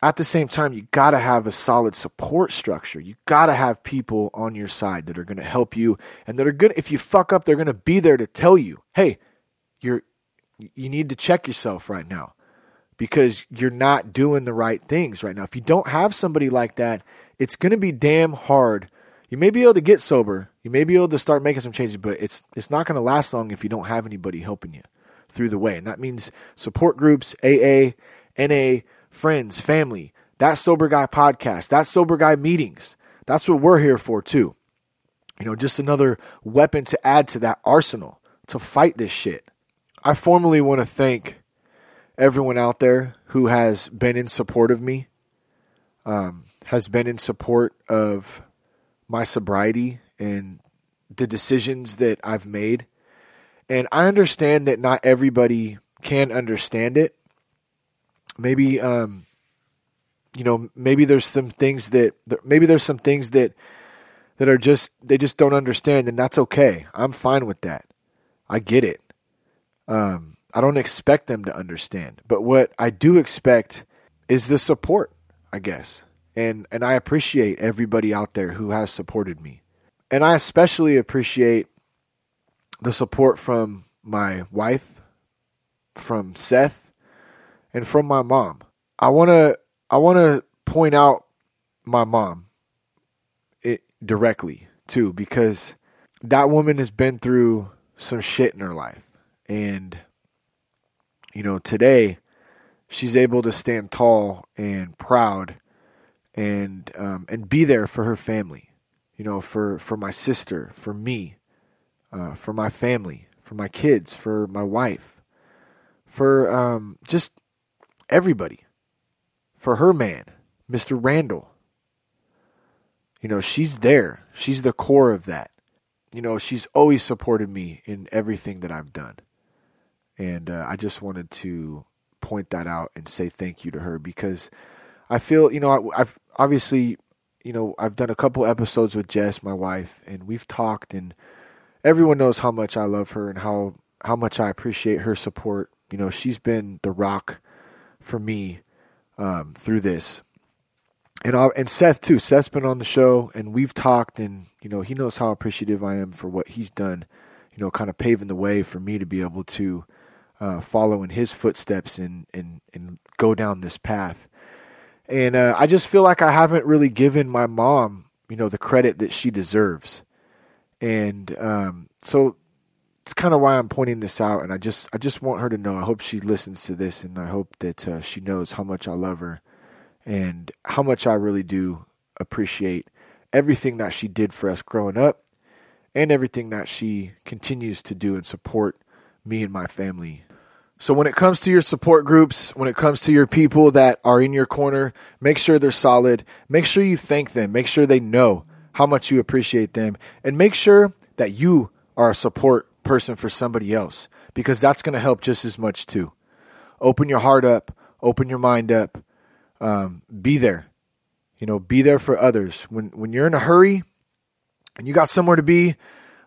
at 0.00 0.14
the 0.14 0.24
same 0.24 0.46
time, 0.46 0.72
you 0.72 0.86
got 0.92 1.10
to 1.10 1.18
have 1.18 1.44
a 1.44 1.50
solid 1.50 1.96
support 1.96 2.52
structure. 2.52 3.00
You 3.00 3.16
got 3.26 3.46
to 3.46 3.54
have 3.54 3.82
people 3.82 4.30
on 4.32 4.54
your 4.54 4.68
side 4.68 5.06
that 5.06 5.18
are 5.18 5.24
going 5.24 5.38
to 5.38 5.42
help 5.42 5.76
you 5.76 5.98
and 6.24 6.38
that 6.38 6.46
are 6.46 6.52
to, 6.52 6.78
if 6.78 6.92
you 6.92 6.98
fuck 6.98 7.32
up, 7.32 7.44
they're 7.44 7.56
going 7.56 7.66
to 7.66 7.74
be 7.74 7.98
there 7.98 8.16
to 8.16 8.28
tell 8.28 8.56
you, 8.56 8.80
hey, 8.94 9.18
you're, 9.80 10.04
you 10.58 10.88
need 10.88 11.08
to 11.08 11.16
check 11.16 11.48
yourself 11.48 11.90
right 11.90 12.08
now 12.08 12.34
because 12.96 13.44
you're 13.50 13.70
not 13.70 14.12
doing 14.12 14.44
the 14.44 14.54
right 14.54 14.80
things 14.84 15.24
right 15.24 15.34
now. 15.34 15.42
If 15.42 15.56
you 15.56 15.62
don't 15.62 15.88
have 15.88 16.14
somebody 16.14 16.48
like 16.48 16.76
that, 16.76 17.02
it's 17.40 17.56
going 17.56 17.72
to 17.72 17.76
be 17.76 17.90
damn 17.90 18.34
hard 18.34 18.88
you 19.30 19.38
may 19.38 19.50
be 19.50 19.62
able 19.62 19.74
to 19.74 19.80
get 19.80 20.00
sober, 20.00 20.49
you 20.62 20.70
may 20.70 20.84
be 20.84 20.94
able 20.94 21.08
to 21.08 21.18
start 21.18 21.42
making 21.42 21.62
some 21.62 21.72
changes, 21.72 21.96
but 21.96 22.18
it's 22.20 22.42
it's 22.56 22.70
not 22.70 22.86
going 22.86 22.96
to 22.96 23.00
last 23.00 23.32
long 23.32 23.50
if 23.50 23.62
you 23.62 23.70
don't 23.70 23.86
have 23.86 24.06
anybody 24.06 24.40
helping 24.40 24.74
you 24.74 24.82
through 25.28 25.48
the 25.48 25.58
way. 25.58 25.76
And 25.76 25.86
that 25.86 26.00
means 26.00 26.30
support 26.54 26.96
groups, 26.96 27.34
AA, 27.42 27.92
NA, 28.38 28.80
friends, 29.08 29.60
family, 29.60 30.12
that 30.38 30.54
sober 30.54 30.88
guy 30.88 31.06
podcast, 31.06 31.68
that 31.68 31.86
sober 31.86 32.16
guy 32.16 32.36
meetings. 32.36 32.96
That's 33.26 33.48
what 33.48 33.60
we're 33.60 33.80
here 33.80 33.98
for 33.98 34.22
too. 34.22 34.54
You 35.38 35.46
know, 35.46 35.56
just 35.56 35.78
another 35.78 36.18
weapon 36.44 36.84
to 36.86 37.06
add 37.06 37.28
to 37.28 37.38
that 37.40 37.60
arsenal 37.64 38.20
to 38.48 38.58
fight 38.58 38.98
this 38.98 39.12
shit. 39.12 39.44
I 40.02 40.14
formally 40.14 40.60
want 40.60 40.80
to 40.80 40.86
thank 40.86 41.40
everyone 42.18 42.58
out 42.58 42.80
there 42.80 43.14
who 43.26 43.46
has 43.46 43.88
been 43.88 44.16
in 44.16 44.28
support 44.28 44.70
of 44.70 44.80
me 44.80 45.06
um, 46.04 46.44
has 46.66 46.88
been 46.88 47.06
in 47.06 47.18
support 47.18 47.74
of 47.88 48.42
my 49.08 49.24
sobriety 49.24 50.00
and 50.20 50.60
the 51.14 51.26
decisions 51.26 51.96
that 51.96 52.20
I've 52.22 52.46
made. 52.46 52.86
And 53.68 53.88
I 53.90 54.06
understand 54.06 54.68
that 54.68 54.78
not 54.78 55.00
everybody 55.04 55.78
can 56.02 56.30
understand 56.30 56.96
it. 56.96 57.16
Maybe, 58.38 58.80
um, 58.80 59.26
you 60.36 60.44
know, 60.44 60.70
maybe 60.74 61.04
there's 61.04 61.26
some 61.26 61.50
things 61.50 61.90
that 61.90 62.14
maybe 62.44 62.66
there's 62.66 62.82
some 62.82 62.98
things 62.98 63.30
that 63.30 63.54
that 64.36 64.48
are 64.48 64.58
just 64.58 64.90
they 65.02 65.18
just 65.18 65.36
don't 65.36 65.52
understand, 65.52 66.08
and 66.08 66.18
that's 66.18 66.38
okay. 66.38 66.86
I'm 66.94 67.12
fine 67.12 67.46
with 67.46 67.60
that. 67.62 67.84
I 68.48 68.58
get 68.58 68.84
it. 68.84 69.00
Um, 69.86 70.36
I 70.54 70.60
don't 70.60 70.76
expect 70.76 71.26
them 71.26 71.44
to 71.44 71.54
understand, 71.54 72.22
but 72.26 72.42
what 72.42 72.72
I 72.78 72.90
do 72.90 73.18
expect 73.18 73.84
is 74.28 74.48
the 74.48 74.58
support, 74.58 75.12
I 75.52 75.58
guess. 75.58 76.04
And 76.34 76.66
and 76.70 76.84
I 76.84 76.94
appreciate 76.94 77.58
everybody 77.58 78.14
out 78.14 78.34
there 78.34 78.52
who 78.52 78.70
has 78.70 78.90
supported 78.90 79.40
me. 79.40 79.59
And 80.10 80.24
I 80.24 80.34
especially 80.34 80.96
appreciate 80.96 81.68
the 82.80 82.92
support 82.92 83.38
from 83.38 83.84
my 84.02 84.44
wife, 84.50 85.00
from 85.94 86.34
Seth, 86.34 86.90
and 87.72 87.86
from 87.86 88.06
my 88.06 88.22
mom. 88.22 88.60
I 88.98 89.10
want 89.10 89.28
to 89.28 89.58
I 89.88 89.98
want 89.98 90.16
to 90.18 90.44
point 90.64 90.94
out 90.94 91.24
my 91.84 92.04
mom 92.04 92.46
it 93.62 93.82
directly 94.04 94.68
too 94.86 95.12
because 95.12 95.74
that 96.22 96.50
woman 96.50 96.78
has 96.78 96.90
been 96.90 97.18
through 97.18 97.70
some 97.96 98.20
shit 98.20 98.54
in 98.54 98.60
her 98.60 98.74
life 98.74 99.06
and 99.46 99.98
you 101.34 101.42
know 101.42 101.58
today 101.58 102.18
she's 102.88 103.16
able 103.16 103.42
to 103.42 103.52
stand 103.52 103.90
tall 103.90 104.44
and 104.56 104.96
proud 104.98 105.56
and 106.34 106.92
um, 106.96 107.26
and 107.28 107.48
be 107.48 107.64
there 107.64 107.86
for 107.86 108.04
her 108.04 108.16
family 108.16 108.69
you 109.20 109.24
know 109.24 109.40
for 109.40 109.78
for 109.78 109.98
my 109.98 110.10
sister 110.10 110.70
for 110.72 110.94
me 110.94 111.36
uh, 112.10 112.32
for 112.34 112.54
my 112.54 112.70
family 112.70 113.28
for 113.42 113.54
my 113.54 113.68
kids 113.68 114.14
for 114.14 114.46
my 114.46 114.62
wife 114.62 115.20
for 116.10 116.50
um, 116.50 116.98
just 117.06 117.40
everybody 118.08 118.64
for 119.60 119.76
her 119.76 119.92
man, 119.92 120.24
Mr. 120.70 120.98
Randall. 121.00 121.50
You 123.20 123.28
know, 123.28 123.40
she's 123.40 123.76
there. 123.76 124.26
She's 124.32 124.62
the 124.62 124.72
core 124.72 125.12
of 125.12 125.26
that. 125.26 125.50
You 126.12 126.22
know, 126.22 126.38
she's 126.38 126.66
always 126.74 127.02
supported 127.02 127.50
me 127.50 127.82
in 127.84 128.08
everything 128.10 128.60
that 128.60 128.72
I've 128.72 128.92
done. 128.92 129.18
And 130.18 130.50
uh, 130.50 130.66
I 130.66 130.76
just 130.76 131.02
wanted 131.02 131.30
to 131.30 131.84
point 132.20 132.50
that 132.50 132.66
out 132.66 132.90
and 132.96 133.06
say 133.06 133.28
thank 133.28 133.64
you 133.64 133.70
to 133.70 133.80
her 133.80 133.98
because 133.98 134.50
I 135.08 135.18
feel, 135.18 135.52
you 135.52 135.60
know, 135.60 135.92
I, 135.92 136.00
I've 136.00 136.18
obviously, 136.36 136.96
you 137.42 137.52
know, 137.52 137.74
I've 137.78 137.96
done 137.96 138.10
a 138.10 138.14
couple 138.14 138.44
episodes 138.44 138.94
with 138.94 139.08
Jess, 139.08 139.42
my 139.42 139.52
wife, 139.52 140.00
and 140.06 140.24
we've 140.24 140.46
talked, 140.46 140.94
and 140.94 141.14
everyone 141.84 142.18
knows 142.18 142.40
how 142.40 142.50
much 142.50 142.76
I 142.76 142.84
love 142.84 143.12
her 143.12 143.28
and 143.28 143.38
how 143.38 143.74
how 144.04 144.16
much 144.16 144.40
I 144.40 144.48
appreciate 144.48 145.00
her 145.02 145.14
support. 145.14 145.70
You 145.92 145.98
know, 145.98 146.10
she's 146.10 146.38
been 146.38 146.80
the 146.82 146.90
rock 146.90 147.40
for 148.00 148.18
me 148.18 148.60
um, 149.18 149.52
through 149.54 149.80
this. 149.80 150.22
And 151.22 151.36
i 151.36 151.48
and 151.56 151.68
Seth 151.68 152.00
too. 152.00 152.18
Seth's 152.18 152.48
been 152.48 152.64
on 152.64 152.78
the 152.78 152.84
show, 152.84 153.30
and 153.34 153.52
we've 153.52 153.74
talked, 153.74 154.18
and 154.18 154.46
you 154.62 154.70
know 154.70 154.80
he 154.80 154.94
knows 154.94 155.18
how 155.18 155.30
appreciative 155.30 155.84
I 155.84 155.96
am 155.96 156.12
for 156.12 156.28
what 156.28 156.48
he's 156.48 156.70
done. 156.70 157.04
You 157.54 157.64
know, 157.64 157.70
kind 157.70 157.90
of 157.90 157.98
paving 157.98 158.28
the 158.28 158.34
way 158.34 158.62
for 158.62 158.80
me 158.80 158.98
to 158.98 159.06
be 159.06 159.20
able 159.20 159.44
to 159.44 159.84
uh, 160.40 160.60
follow 160.60 161.02
in 161.02 161.10
his 161.10 161.32
footsteps 161.32 161.98
and 161.98 162.26
and 162.32 162.62
and 162.72 162.98
go 163.18 163.34
down 163.34 163.60
this 163.60 163.76
path. 163.76 164.28
And 165.10 165.34
uh, 165.34 165.56
I 165.58 165.66
just 165.66 165.88
feel 165.88 166.02
like 166.02 166.22
I 166.22 166.30
haven't 166.30 166.64
really 166.64 166.88
given 166.88 167.28
my 167.28 167.46
mom, 167.46 168.06
you 168.28 168.36
know, 168.36 168.48
the 168.48 168.58
credit 168.58 169.00
that 169.00 169.12
she 169.12 169.30
deserves. 169.30 170.02
And 170.80 171.36
um, 171.38 171.90
so 172.00 172.36
it's 173.02 173.12
kind 173.14 173.34
of 173.34 173.40
why 173.40 173.58
I'm 173.58 173.68
pointing 173.68 173.98
this 173.98 174.20
out, 174.20 174.42
and 174.42 174.52
I 174.52 174.56
just 174.56 174.88
I 174.92 174.98
just 174.98 175.20
want 175.20 175.40
her 175.40 175.48
to 175.48 175.58
know. 175.58 175.76
I 175.76 175.82
hope 175.82 176.00
she 176.00 176.20
listens 176.20 176.62
to 176.64 176.76
this, 176.76 177.02
and 177.02 177.18
I 177.18 177.26
hope 177.26 177.56
that 177.58 177.88
uh, 177.88 178.00
she 178.00 178.20
knows 178.20 178.52
how 178.52 178.62
much 178.62 178.86
I 178.86 178.92
love 178.92 179.18
her, 179.18 179.40
and 180.06 180.52
how 180.64 180.84
much 180.84 181.08
I 181.08 181.14
really 181.14 181.42
do 181.42 181.86
appreciate 182.20 182.88
everything 183.32 183.78
that 183.78 183.92
she 183.92 184.06
did 184.06 184.32
for 184.32 184.48
us 184.48 184.62
growing 184.62 184.96
up, 184.96 185.24
and 185.92 186.12
everything 186.12 186.50
that 186.50 186.68
she 186.68 187.14
continues 187.24 187.82
to 187.82 187.96
do 187.96 188.14
and 188.14 188.24
support 188.24 188.76
me 189.24 189.42
and 189.42 189.52
my 189.52 189.66
family. 189.66 190.22
So 190.80 190.94
when 190.94 191.06
it 191.06 191.14
comes 191.14 191.40
to 191.40 191.50
your 191.50 191.60
support 191.60 192.06
groups, 192.06 192.56
when 192.56 192.66
it 192.66 192.74
comes 192.74 193.02
to 193.02 193.12
your 193.12 193.26
people 193.26 193.70
that 193.72 194.00
are 194.02 194.18
in 194.18 194.32
your 194.32 194.46
corner, 194.46 194.94
make 195.20 195.36
sure 195.36 195.58
they're 195.58 195.70
solid. 195.70 196.24
Make 196.48 196.64
sure 196.64 196.82
you 196.82 196.96
thank 196.96 197.32
them. 197.32 197.52
Make 197.52 197.66
sure 197.66 197.84
they 197.84 198.00
know 198.00 198.46
how 198.72 198.86
much 198.86 199.10
you 199.10 199.20
appreciate 199.20 199.74
them, 199.74 199.98
and 200.24 200.38
make 200.38 200.54
sure 200.54 200.94
that 201.16 201.32
you 201.32 201.70
are 201.98 202.10
a 202.10 202.14
support 202.14 202.66
person 202.82 203.14
for 203.14 203.28
somebody 203.28 203.74
else 203.74 204.08
because 204.32 204.58
that's 204.58 204.80
going 204.80 204.94
to 204.94 205.00
help 205.00 205.20
just 205.20 205.44
as 205.44 205.58
much 205.58 205.84
too. 205.84 206.12
Open 206.80 207.10
your 207.10 207.18
heart 207.18 207.44
up, 207.44 207.76
open 208.00 208.30
your 208.30 208.38
mind 208.38 208.72
up, 208.72 209.04
um, 209.60 210.00
be 210.22 210.38
there. 210.38 210.68
You 211.38 211.46
know, 211.46 211.58
be 211.58 211.82
there 211.82 211.98
for 211.98 212.18
others. 212.18 212.62
When 212.70 212.86
when 212.92 213.12
you're 213.12 213.26
in 213.26 213.34
a 213.34 213.38
hurry 213.38 213.82
and 214.78 214.88
you 214.88 214.94
got 214.94 215.10
somewhere 215.10 215.36
to 215.36 215.42
be, 215.42 215.74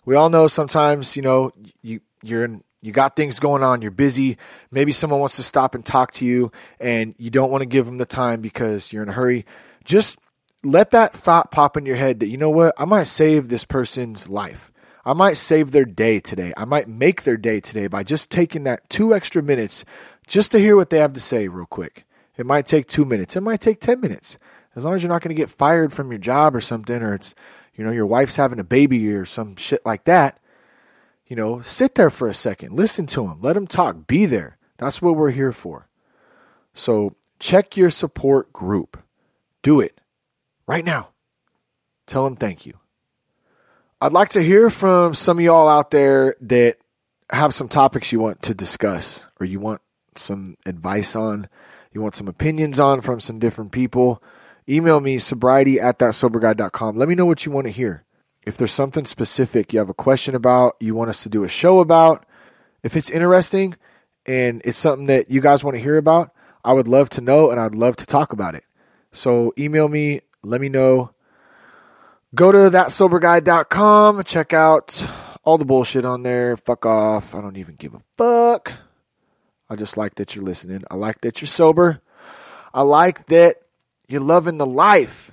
we 0.05 0.13
all 0.13 0.29
know 0.29 0.47
sometimes 0.47 1.15
you 1.15 1.23
know 1.23 1.53
you 1.81 2.01
you're 2.21 2.45
in 2.45 2.63
you 2.83 2.91
got 2.91 3.15
things 3.15 3.39
going 3.39 3.63
on, 3.63 3.81
you're 3.81 3.91
busy. 3.91 4.37
Maybe 4.69 4.91
someone 4.91 5.21
wants 5.21 5.37
to 5.37 5.43
stop 5.43 5.73
and 5.73 5.85
talk 5.85 6.11
to 6.13 6.25
you, 6.25 6.51
and 6.81 7.15
you 7.17 7.29
don't 7.29 7.49
want 7.49 7.61
to 7.61 7.65
give 7.65 7.85
them 7.85 7.97
the 7.97 8.05
time 8.05 8.41
because 8.41 8.91
you're 8.91 9.03
in 9.03 9.09
a 9.09 9.13
hurry. 9.13 9.45
Just 9.85 10.19
let 10.63 10.91
that 10.91 11.13
thought 11.13 11.49
pop 11.49 11.77
in 11.77 11.85
your 11.85 11.95
head 11.95 12.19
that 12.19 12.27
you 12.27 12.37
know 12.37 12.49
what, 12.49 12.75
I 12.77 12.83
might 12.83 13.03
save 13.03 13.47
this 13.47 13.63
person's 13.63 14.27
life. 14.27 14.69
I 15.05 15.13
might 15.13 15.37
save 15.37 15.71
their 15.71 15.85
day 15.85 16.19
today. 16.19 16.51
I 16.57 16.65
might 16.65 16.89
make 16.89 17.23
their 17.23 17.37
day 17.37 17.61
today 17.61 17.87
by 17.87 18.03
just 18.03 18.29
taking 18.29 18.65
that 18.65 18.89
two 18.89 19.15
extra 19.15 19.41
minutes 19.41 19.85
just 20.27 20.51
to 20.51 20.59
hear 20.59 20.75
what 20.75 20.89
they 20.89 20.99
have 20.99 21.13
to 21.13 21.21
say 21.21 21.47
real 21.47 21.65
quick. 21.65 22.05
It 22.35 22.45
might 22.45 22.65
take 22.65 22.87
two 22.87 23.05
minutes. 23.05 23.37
It 23.37 23.41
might 23.41 23.61
take 23.61 23.79
10 23.79 24.01
minutes. 24.01 24.37
As 24.75 24.83
long 24.83 24.95
as 24.95 25.03
you're 25.03 25.11
not 25.11 25.21
going 25.21 25.35
to 25.35 25.41
get 25.41 25.49
fired 25.49 25.93
from 25.93 26.11
your 26.11 26.19
job 26.19 26.53
or 26.53 26.61
something, 26.61 27.01
or 27.01 27.15
it's, 27.15 27.33
you 27.75 27.85
know, 27.85 27.91
your 27.91 28.05
wife's 28.05 28.35
having 28.35 28.59
a 28.59 28.63
baby 28.63 29.13
or 29.13 29.23
some 29.25 29.55
shit 29.55 29.85
like 29.85 30.03
that, 30.05 30.39
you 31.33 31.37
know, 31.37 31.61
sit 31.61 31.95
there 31.95 32.11
for 32.11 32.27
a 32.27 32.33
second. 32.35 32.73
Listen 32.73 33.07
to 33.07 33.23
them. 33.23 33.39
Let 33.41 33.53
them 33.53 33.65
talk. 33.65 34.05
Be 34.05 34.27
there. 34.27 34.59
That's 34.77 35.01
what 35.01 35.15
we're 35.15 35.31
here 35.31 35.51
for. 35.51 35.87
So 36.75 37.15
check 37.39 37.75
your 37.75 37.89
support 37.89 38.53
group. 38.53 39.01
Do 39.63 39.79
it 39.79 39.99
right 40.67 40.85
now. 40.85 41.09
Tell 42.05 42.23
them 42.25 42.35
thank 42.35 42.67
you. 42.67 42.77
I'd 43.99 44.13
like 44.13 44.29
to 44.29 44.43
hear 44.43 44.69
from 44.69 45.15
some 45.15 45.39
of 45.39 45.43
y'all 45.43 45.67
out 45.67 45.89
there 45.89 46.35
that 46.41 46.77
have 47.31 47.55
some 47.55 47.67
topics 47.67 48.11
you 48.11 48.19
want 48.19 48.43
to 48.43 48.53
discuss 48.53 49.25
or 49.39 49.47
you 49.47 49.59
want 49.59 49.81
some 50.13 50.55
advice 50.67 51.15
on, 51.15 51.49
you 51.93 52.01
want 52.01 52.13
some 52.13 52.27
opinions 52.27 52.77
on 52.77 53.01
from 53.01 53.19
some 53.19 53.39
different 53.39 53.71
people. 53.71 54.21
Email 54.69 54.99
me 54.99 55.17
sobriety 55.17 55.79
at 55.79 55.97
thatsoberguy.com. 55.97 56.95
Let 56.95 57.09
me 57.09 57.15
know 57.15 57.25
what 57.25 57.43
you 57.43 57.51
want 57.51 57.65
to 57.65 57.71
hear. 57.71 58.05
If 58.45 58.57
there's 58.57 58.71
something 58.71 59.05
specific 59.05 59.71
you 59.71 59.79
have 59.79 59.89
a 59.89 59.93
question 59.93 60.35
about, 60.35 60.75
you 60.79 60.95
want 60.95 61.09
us 61.09 61.23
to 61.23 61.29
do 61.29 61.43
a 61.43 61.47
show 61.47 61.79
about, 61.79 62.25
if 62.83 62.95
it's 62.95 63.09
interesting 63.09 63.75
and 64.25 64.61
it's 64.65 64.77
something 64.77 65.07
that 65.07 65.29
you 65.29 65.41
guys 65.41 65.63
want 65.63 65.75
to 65.75 65.81
hear 65.81 65.97
about, 65.97 66.31
I 66.63 66.73
would 66.73 66.87
love 66.87 67.09
to 67.11 67.21
know 67.21 67.51
and 67.51 67.59
I'd 67.59 67.75
love 67.75 67.95
to 67.97 68.05
talk 68.05 68.33
about 68.33 68.55
it. 68.55 68.63
So 69.11 69.53
email 69.57 69.87
me, 69.87 70.21
let 70.43 70.59
me 70.59 70.69
know 70.69 71.13
Go 72.35 72.51
to 72.51 72.57
thatsoberguy.com, 72.57 74.23
check 74.23 74.53
out 74.53 75.05
all 75.43 75.59
the 75.59 75.65
bullshit 75.65 76.03
on 76.03 76.23
there. 76.23 76.57
Fuck 76.57 76.83
off. 76.83 77.35
I 77.35 77.41
don't 77.41 77.57
even 77.57 77.75
give 77.75 77.93
a 77.93 78.01
fuck. 78.17 78.73
I 79.69 79.75
just 79.75 79.97
like 79.97 80.15
that 80.15 80.33
you're 80.33 80.43
listening. 80.43 80.81
I 80.89 80.95
like 80.95 81.21
that 81.21 81.41
you're 81.41 81.47
sober. 81.47 82.01
I 82.73 82.81
like 82.81 83.27
that 83.27 83.57
you're 84.07 84.19
loving 84.19 84.57
the 84.57 84.65
life 84.65 85.31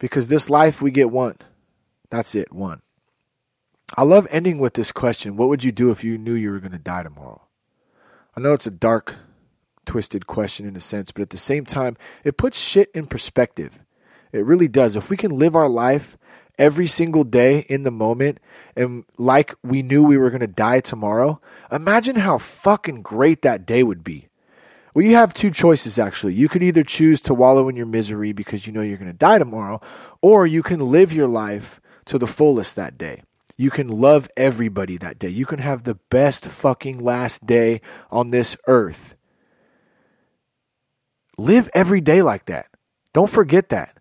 because 0.00 0.26
this 0.26 0.50
life 0.50 0.82
we 0.82 0.90
get 0.90 1.12
one. 1.12 1.36
That's 2.12 2.34
it, 2.34 2.52
one. 2.52 2.82
I 3.96 4.02
love 4.02 4.28
ending 4.30 4.58
with 4.58 4.74
this 4.74 4.92
question 4.92 5.34
What 5.34 5.48
would 5.48 5.64
you 5.64 5.72
do 5.72 5.90
if 5.90 6.04
you 6.04 6.18
knew 6.18 6.34
you 6.34 6.50
were 6.50 6.60
going 6.60 6.72
to 6.72 6.78
die 6.78 7.02
tomorrow? 7.02 7.48
I 8.36 8.40
know 8.42 8.52
it's 8.52 8.66
a 8.66 8.70
dark, 8.70 9.16
twisted 9.86 10.26
question 10.26 10.66
in 10.66 10.76
a 10.76 10.80
sense, 10.80 11.10
but 11.10 11.22
at 11.22 11.30
the 11.30 11.38
same 11.38 11.64
time, 11.64 11.96
it 12.22 12.36
puts 12.36 12.60
shit 12.60 12.90
in 12.92 13.06
perspective. 13.06 13.82
It 14.30 14.44
really 14.44 14.68
does. 14.68 14.94
If 14.94 15.08
we 15.08 15.16
can 15.16 15.38
live 15.38 15.56
our 15.56 15.70
life 15.70 16.18
every 16.58 16.86
single 16.86 17.24
day 17.24 17.60
in 17.60 17.82
the 17.82 17.90
moment 17.90 18.40
and 18.76 19.06
like 19.16 19.54
we 19.62 19.80
knew 19.80 20.04
we 20.04 20.18
were 20.18 20.28
going 20.28 20.40
to 20.42 20.46
die 20.46 20.80
tomorrow, 20.80 21.40
imagine 21.70 22.16
how 22.16 22.36
fucking 22.36 23.00
great 23.00 23.40
that 23.40 23.64
day 23.64 23.82
would 23.82 24.04
be. 24.04 24.28
Well, 24.92 25.06
you 25.06 25.14
have 25.14 25.32
two 25.32 25.50
choices 25.50 25.98
actually. 25.98 26.34
You 26.34 26.50
could 26.50 26.62
either 26.62 26.82
choose 26.82 27.22
to 27.22 27.32
wallow 27.32 27.70
in 27.70 27.76
your 27.76 27.86
misery 27.86 28.32
because 28.32 28.66
you 28.66 28.72
know 28.74 28.82
you're 28.82 28.98
going 28.98 29.10
to 29.10 29.16
die 29.16 29.38
tomorrow, 29.38 29.80
or 30.20 30.46
you 30.46 30.62
can 30.62 30.80
live 30.80 31.14
your 31.14 31.28
life 31.28 31.80
to 32.06 32.18
the 32.18 32.26
fullest 32.26 32.76
that 32.76 32.98
day. 32.98 33.22
You 33.56 33.70
can 33.70 33.88
love 33.88 34.28
everybody 34.36 34.96
that 34.98 35.18
day. 35.18 35.28
You 35.28 35.46
can 35.46 35.58
have 35.58 35.84
the 35.84 35.96
best 36.10 36.46
fucking 36.46 36.98
last 36.98 37.46
day 37.46 37.80
on 38.10 38.30
this 38.30 38.56
earth. 38.66 39.14
Live 41.38 41.70
every 41.74 42.00
day 42.00 42.22
like 42.22 42.46
that. 42.46 42.66
Don't 43.12 43.30
forget 43.30 43.68
that. 43.68 43.98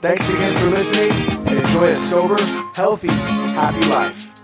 Thanks 0.00 0.30
again 0.30 0.56
for 0.58 0.66
listening 0.70 1.12
and 1.48 1.58
enjoy 1.58 1.92
a 1.92 1.96
sober, 1.96 2.36
healthy, 2.74 3.08
happy 3.08 3.86
life. 3.88 4.39